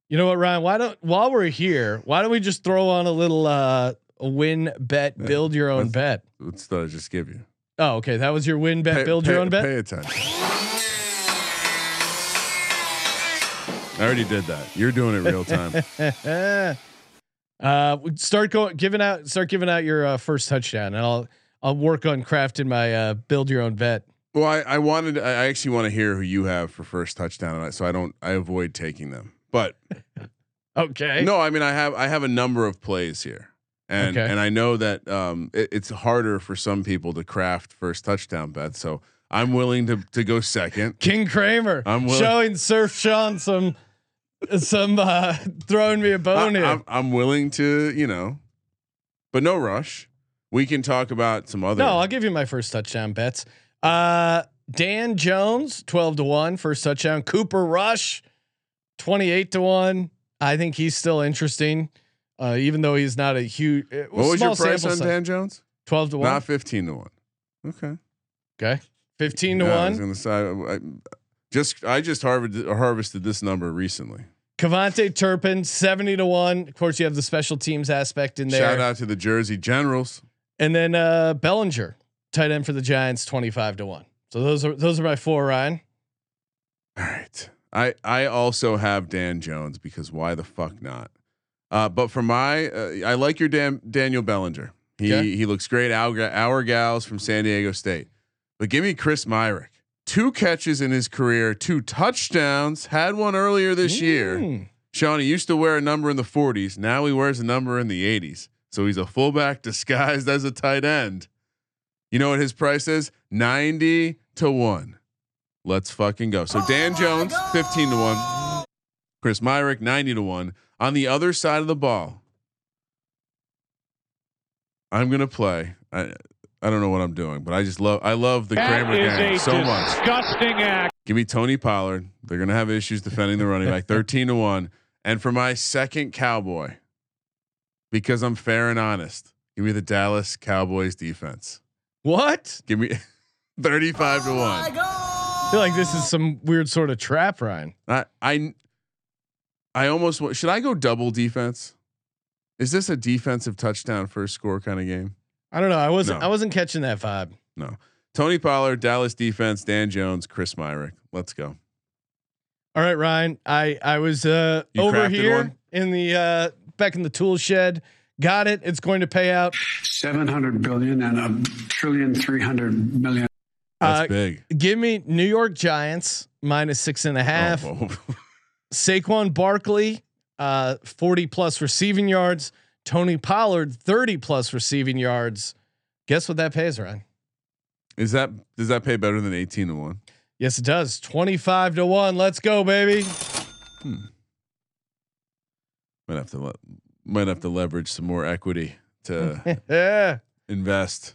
[0.09, 0.63] You know what, Ryan?
[0.63, 4.73] Why don't while we're here, why don't we just throw on a little uh win
[4.79, 6.25] bet, build your own bet?
[6.39, 7.41] What's that I just give you?
[7.79, 8.17] Oh, okay.
[8.17, 9.65] That was your win bet, Pay- build your own bet.
[9.65, 10.11] Pay attention.
[14.01, 14.65] I already did that.
[14.77, 15.73] You're doing it real time.
[17.61, 21.27] uh, start going, giving out, start giving out your uh, first touchdown, and I'll
[21.63, 24.05] I'll work on crafting my uh, build your own bet.
[24.35, 25.19] Well, I, I wanted.
[25.19, 27.93] I actually want to hear who you have for first touchdown, and I- so I
[27.93, 28.15] don't.
[28.23, 29.33] I avoid taking them.
[29.51, 29.77] But
[30.77, 31.25] Okay.
[31.25, 31.93] no, I mean, I have.
[31.95, 33.49] I have a number of plays here,
[33.89, 34.31] and Okay.
[34.31, 38.51] and I know that um, it, it's harder for some people to craft first touchdown
[38.53, 38.79] bets.
[38.79, 40.99] So I'm willing to to go second.
[41.01, 43.77] King Kramer I'm willing- showing Surf Sean some
[44.59, 45.37] some uh,
[45.67, 46.67] throwing me a bone I, here.
[46.69, 48.39] am I'm willing to, you know,
[49.33, 50.09] but no rush.
[50.51, 51.83] We can talk about some other.
[51.85, 53.45] No, I'll give you my first touchdown bets.
[53.83, 57.23] Uh, Dan Jones, 12 to 1, first touchdown.
[57.23, 58.23] Cooper Rush,
[58.99, 60.11] 28 to 1.
[60.41, 61.89] I think he's still interesting,
[62.39, 63.87] uh, even though he's not a huge.
[63.93, 65.01] uh, what was your price on size.
[65.01, 65.63] Dan Jones?
[65.87, 66.31] 12 to 1.
[66.31, 67.09] Not 15 to one.
[67.67, 67.97] Okay.
[68.63, 68.81] okay.
[69.19, 70.01] 15 to Yeah, I was 1.
[70.01, 70.79] gonna say, I, I-
[71.51, 74.25] just I just harvested harvested this number recently.
[74.59, 76.69] KaVontae Turpin, 70 to 1.
[76.69, 78.61] Of course, you have the special teams aspect in there.
[78.61, 80.21] Shout out to the Jersey Generals.
[80.59, 81.97] And then uh, Bellinger,
[82.33, 84.05] tight end for the Giants, 25 to 1.
[84.31, 85.81] So those are those are my four, Ryan.
[86.99, 87.51] All right.
[87.73, 91.11] I I also have Dan Jones because why the fuck not?
[91.71, 94.73] Uh, but for my, uh, I like your Dan, Daniel Bellinger.
[94.99, 95.37] He Okay.
[95.37, 95.93] he looks great.
[95.93, 98.09] Our, our gals from San Diego State.
[98.59, 99.69] But give me Chris Myarick.
[100.07, 102.87] Two catches in his career, two touchdowns.
[102.87, 104.39] Had one earlier this year.
[104.39, 104.69] Mm.
[104.93, 106.79] Sean, he used to wear a number in the 40s.
[106.79, 108.49] Now he wears a number in the 80s.
[108.73, 111.29] So he's a fullback disguised as a tight end.
[112.11, 113.13] You know what his price is?
[113.31, 114.99] 90 to 1.
[115.65, 116.47] Let's fucking go.
[116.47, 118.65] So Dan Jones, 15 to 1.
[119.21, 120.55] Chris Myarick, 90 to 1.
[120.81, 122.23] On the other side of the ball,
[124.93, 125.75] I'm gonna play.
[125.93, 126.13] I
[126.63, 129.39] I don't know what I'm doing, but I just love I love the Kramer gang
[129.39, 129.87] so much.
[129.97, 130.95] disgusting act.
[131.07, 132.09] Give me Tony Pollard.
[132.23, 133.87] They're gonna have issues defending the running back.
[133.87, 134.71] Thirteen to one.
[135.05, 136.75] And for my second Cowboy,
[137.91, 141.61] because I'm fair and honest, give me the Dallas Cowboys defense.
[142.03, 142.61] What?
[142.67, 142.91] Give me
[143.61, 144.73] thirty-five to one.
[144.77, 147.75] Oh I feel like this is some weird sort of trap, Ryan.
[147.87, 148.55] I I
[149.75, 151.75] I almost should I go double defense?
[152.59, 155.15] Is this a defensive touchdown first score kind of game?
[155.53, 155.79] I don't know.
[155.79, 156.21] I wasn't.
[156.21, 156.27] No.
[156.27, 157.31] I wasn't catching that vibe.
[157.57, 157.77] No.
[158.15, 160.93] Tony Pollard, Dallas defense, Dan Jones, Chris Myarick.
[161.13, 161.57] Let's go.
[162.75, 163.39] All right, Ryan.
[163.47, 165.55] I I was uh, over here one?
[165.73, 167.83] in the uh, back in the tool shed.
[168.21, 168.61] Got it.
[168.65, 169.55] It's going to pay out.
[169.85, 173.29] 700 billion and a trillion 300 million.
[173.81, 174.43] That's Uh, big.
[174.59, 177.65] Give me New York Giants minus six and a half.
[177.65, 177.89] Oh, whoa.
[178.73, 180.03] Saquon Barkley,
[180.39, 182.53] uh, 40 plus receiving yards.
[182.85, 185.55] Tony Pollard, 30 plus receiving yards.
[186.07, 187.05] Guess what that pays, Ryan?
[187.97, 190.01] Is that does that pay better than 18 to 1?
[190.39, 191.01] Yes, it does.
[191.01, 192.17] 25 to 1.
[192.17, 193.05] Let's go, baby.
[196.07, 196.55] Might have to le-
[197.05, 200.19] might have to leverage some more equity to yeah.
[200.49, 201.15] invest.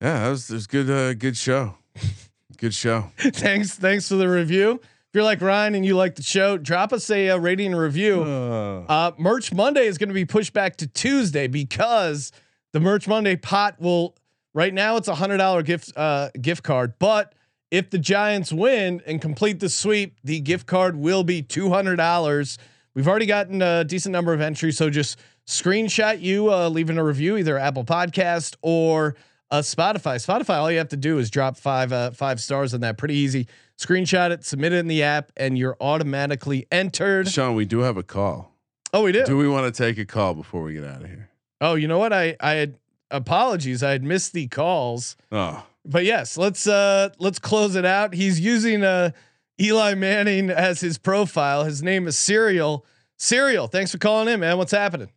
[0.00, 0.90] Yeah, that was, that was good.
[0.90, 1.76] Uh, good show.
[2.58, 3.10] Good show.
[3.18, 3.74] thanks.
[3.74, 4.80] Thanks for the review.
[5.16, 8.22] You're like Ryan and you like the show, drop us a, uh rating and review.
[8.22, 12.32] Uh, Uh, merch Monday is going to be pushed back to Tuesday because
[12.74, 14.14] the merch Monday pot will
[14.52, 17.34] right now it's a hundred dollar gift uh, gift card, but
[17.70, 21.96] if the Giants win and complete the sweep, the gift card will be two hundred
[21.96, 22.58] dollars.
[22.92, 27.04] We've already gotten a decent number of entries, so just screenshot you uh, leaving a
[27.04, 29.16] review, either Apple Podcast or
[29.50, 30.16] uh, Spotify.
[30.16, 32.98] Spotify, all you have to do is drop five uh, five stars on that.
[32.98, 33.48] Pretty easy.
[33.78, 37.28] Screenshot it, submit it in the app, and you're automatically entered.
[37.28, 38.52] Sean, we do have a call.
[38.92, 39.24] Oh, we do.
[39.24, 41.28] Do we want to take a call before we get out of here?
[41.60, 42.12] Oh, you know what?
[42.12, 42.78] I I had
[43.10, 43.82] apologies.
[43.82, 45.16] I had missed the calls.
[45.30, 48.14] Oh, But yes, let's uh let's close it out.
[48.14, 49.12] He's using a
[49.60, 51.64] Eli Manning as his profile.
[51.64, 52.84] His name is Serial.
[53.18, 54.58] Serial, thanks for calling in, man.
[54.58, 55.08] What's happening?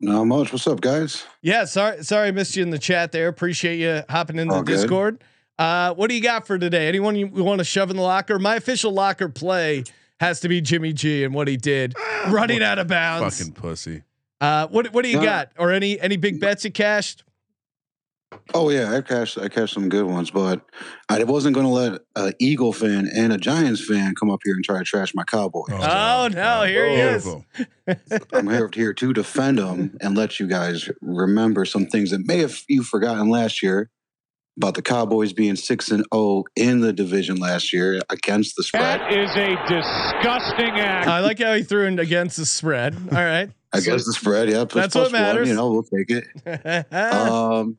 [0.00, 0.52] Not much.
[0.52, 1.24] What's up, guys?
[1.40, 3.28] Yeah, sorry, sorry, I missed you in the chat there.
[3.28, 4.66] Appreciate you hopping in the good.
[4.66, 5.24] Discord.
[5.58, 6.88] Uh, what do you got for today?
[6.88, 8.38] Anyone you, want to shove in the locker?
[8.38, 9.84] My official locker play
[10.20, 11.94] has to be Jimmy G and what he did,
[12.28, 13.38] running out of bounds.
[13.38, 14.02] Fucking pussy.
[14.40, 15.24] Uh, what what do you No.
[15.24, 15.52] got?
[15.58, 17.22] Or any any big bets you cashed?
[18.52, 19.38] Oh yeah, I cashed.
[19.38, 20.60] I cashed some good ones, but
[21.08, 24.54] I wasn't going to let an Eagle fan and a Giants fan come up here
[24.54, 25.70] and try to trash my Cowboys.
[25.70, 27.28] Oh, no, here he is.
[28.32, 32.38] I'm here here to defend them and let you guys remember some things that may
[32.38, 33.88] have you forgotten last year
[34.56, 39.00] about the Cowboys being six and zero in the division last year against the spread.
[39.00, 41.08] That is a disgusting act.
[41.08, 42.94] I like how he threw in against the spread.
[42.94, 43.50] All right.
[43.72, 44.64] Against the spread, yeah.
[44.64, 45.48] plus- That's what plus one, matters.
[45.48, 46.92] you know, we'll take it.
[46.92, 47.78] um,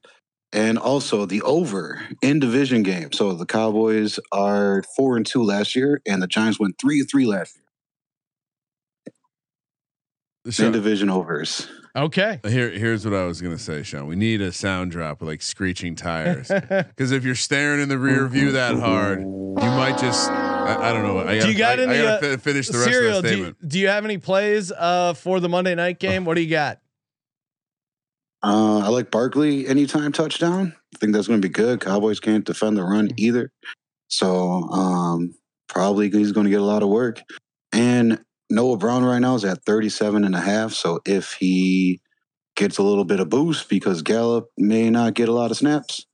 [0.52, 3.12] and also the over in division game.
[3.14, 7.10] So the Cowboys are four and two last year, and the Giants went three and
[7.10, 9.14] three last year
[10.46, 11.68] in Sean, division overs.
[11.96, 12.40] Okay.
[12.48, 14.08] here, here's what I was gonna say, Sean.
[14.08, 16.52] We need a sound drop with like screeching tires.
[16.96, 19.26] Because if you're staring in the rear view that hard, you
[19.56, 20.30] might just.
[20.30, 21.20] I, I don't know.
[21.20, 23.22] I Do gotta, you got I, any, I gotta uh, finish the rest of the
[23.22, 23.70] do you, statement.
[23.70, 26.26] do you have any plays uh, for the Monday night game?
[26.26, 26.80] What do you got?
[28.44, 30.76] Uh, I like Barkley anytime touchdown.
[30.94, 31.82] I think that's going to be good.
[31.82, 33.52] Cowboys can't defend the run either.
[34.08, 35.34] So um,
[35.68, 37.22] probably he's going to get a lot of work.
[37.72, 40.74] And Noah Brown right now is at 37 and a half.
[40.74, 42.00] So if he
[42.56, 46.06] gets a little bit of boost because Gallup may not get a lot of snaps,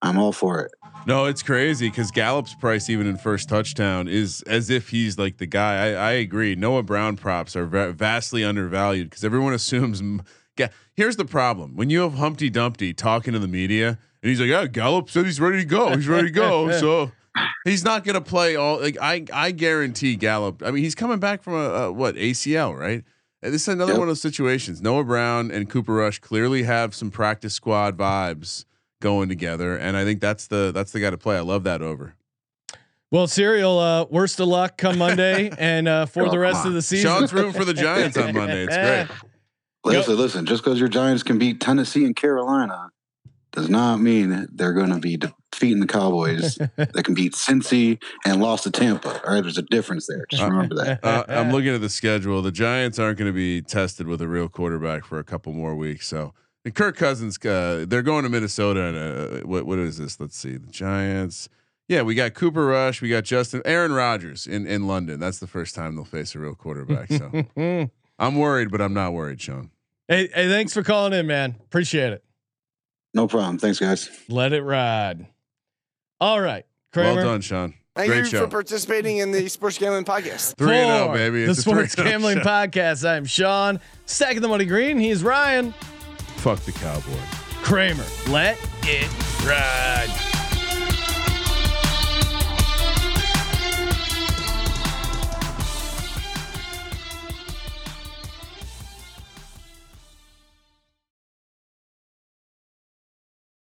[0.00, 0.72] I'm all for it.
[1.06, 5.38] No, it's crazy because Gallup's price, even in first touchdown, is as if he's like
[5.38, 5.88] the guy.
[5.88, 6.54] I, I agree.
[6.54, 10.00] Noah Brown props are va- vastly undervalued because everyone assumes.
[10.00, 10.22] m-
[10.56, 14.38] Ga- Here's the problem: when you have Humpty Dumpty talking to the media, and he's
[14.40, 15.96] like, "Yeah, Gallup said he's ready to go.
[15.96, 17.10] He's ready to go." so
[17.64, 18.80] he's not going to play all.
[18.80, 20.62] Like I, I guarantee Gallup.
[20.64, 23.04] I mean, he's coming back from a, a what ACL, right?
[23.42, 23.98] And this is another Yep.
[23.98, 24.80] one of those situations.
[24.80, 28.64] Noah Brown and Cooper Rush clearly have some practice squad vibes
[29.00, 31.36] going together, and I think that's the that's the guy to play.
[31.36, 32.14] I love that over.
[33.10, 33.78] Well, cereal.
[33.78, 37.10] uh, worst of luck come Monday and uh, for the rest of the season.
[37.10, 38.64] Sean's room for the Giants on Monday.
[38.64, 39.08] It's great.
[39.84, 42.90] Listen, listen, just because your Giants can beat Tennessee and Carolina
[43.52, 48.02] does not mean that they're going to be defeating the Cowboys that can beat Cincy
[48.24, 49.22] and lost to Tampa.
[49.26, 50.26] All right, there's a difference there.
[50.30, 51.00] Just remember that.
[51.12, 52.42] Uh, I'm looking at the schedule.
[52.42, 55.74] The Giants aren't going to be tested with a real quarterback for a couple more
[55.74, 56.06] weeks.
[56.06, 56.32] So,
[56.64, 58.82] and Kirk Cousins, uh, they're going to Minnesota.
[58.82, 60.18] And uh, what what is this?
[60.20, 60.56] Let's see.
[60.56, 61.48] The Giants.
[61.88, 63.02] Yeah, we got Cooper Rush.
[63.02, 65.20] We got Justin Aaron Rodgers in in London.
[65.20, 67.10] That's the first time they'll face a real quarterback.
[67.12, 67.44] So
[68.18, 69.70] I'm worried, but I'm not worried, Sean.
[70.08, 71.56] hey, thanks for calling in, man.
[71.60, 72.24] Appreciate it.
[73.14, 73.58] No problem.
[73.58, 74.10] Thanks, guys.
[74.28, 75.26] Let it ride.
[76.20, 77.16] All right, Kramer.
[77.16, 77.74] Well done, Sean.
[77.94, 78.44] Thank Great you show.
[78.44, 80.56] for participating in the Sports Gambling Podcast.
[80.56, 81.44] Three and oh, zero, For baby.
[81.44, 82.44] The It's a Sports oh Gambling show.
[82.44, 83.06] Podcast.
[83.08, 83.80] I'm Sean.
[84.06, 84.98] Stacking the money green.
[84.98, 85.72] He's Ryan
[86.36, 87.12] Fuck the Cowboy.
[87.62, 88.04] Kramer.
[88.28, 90.31] Let it ride.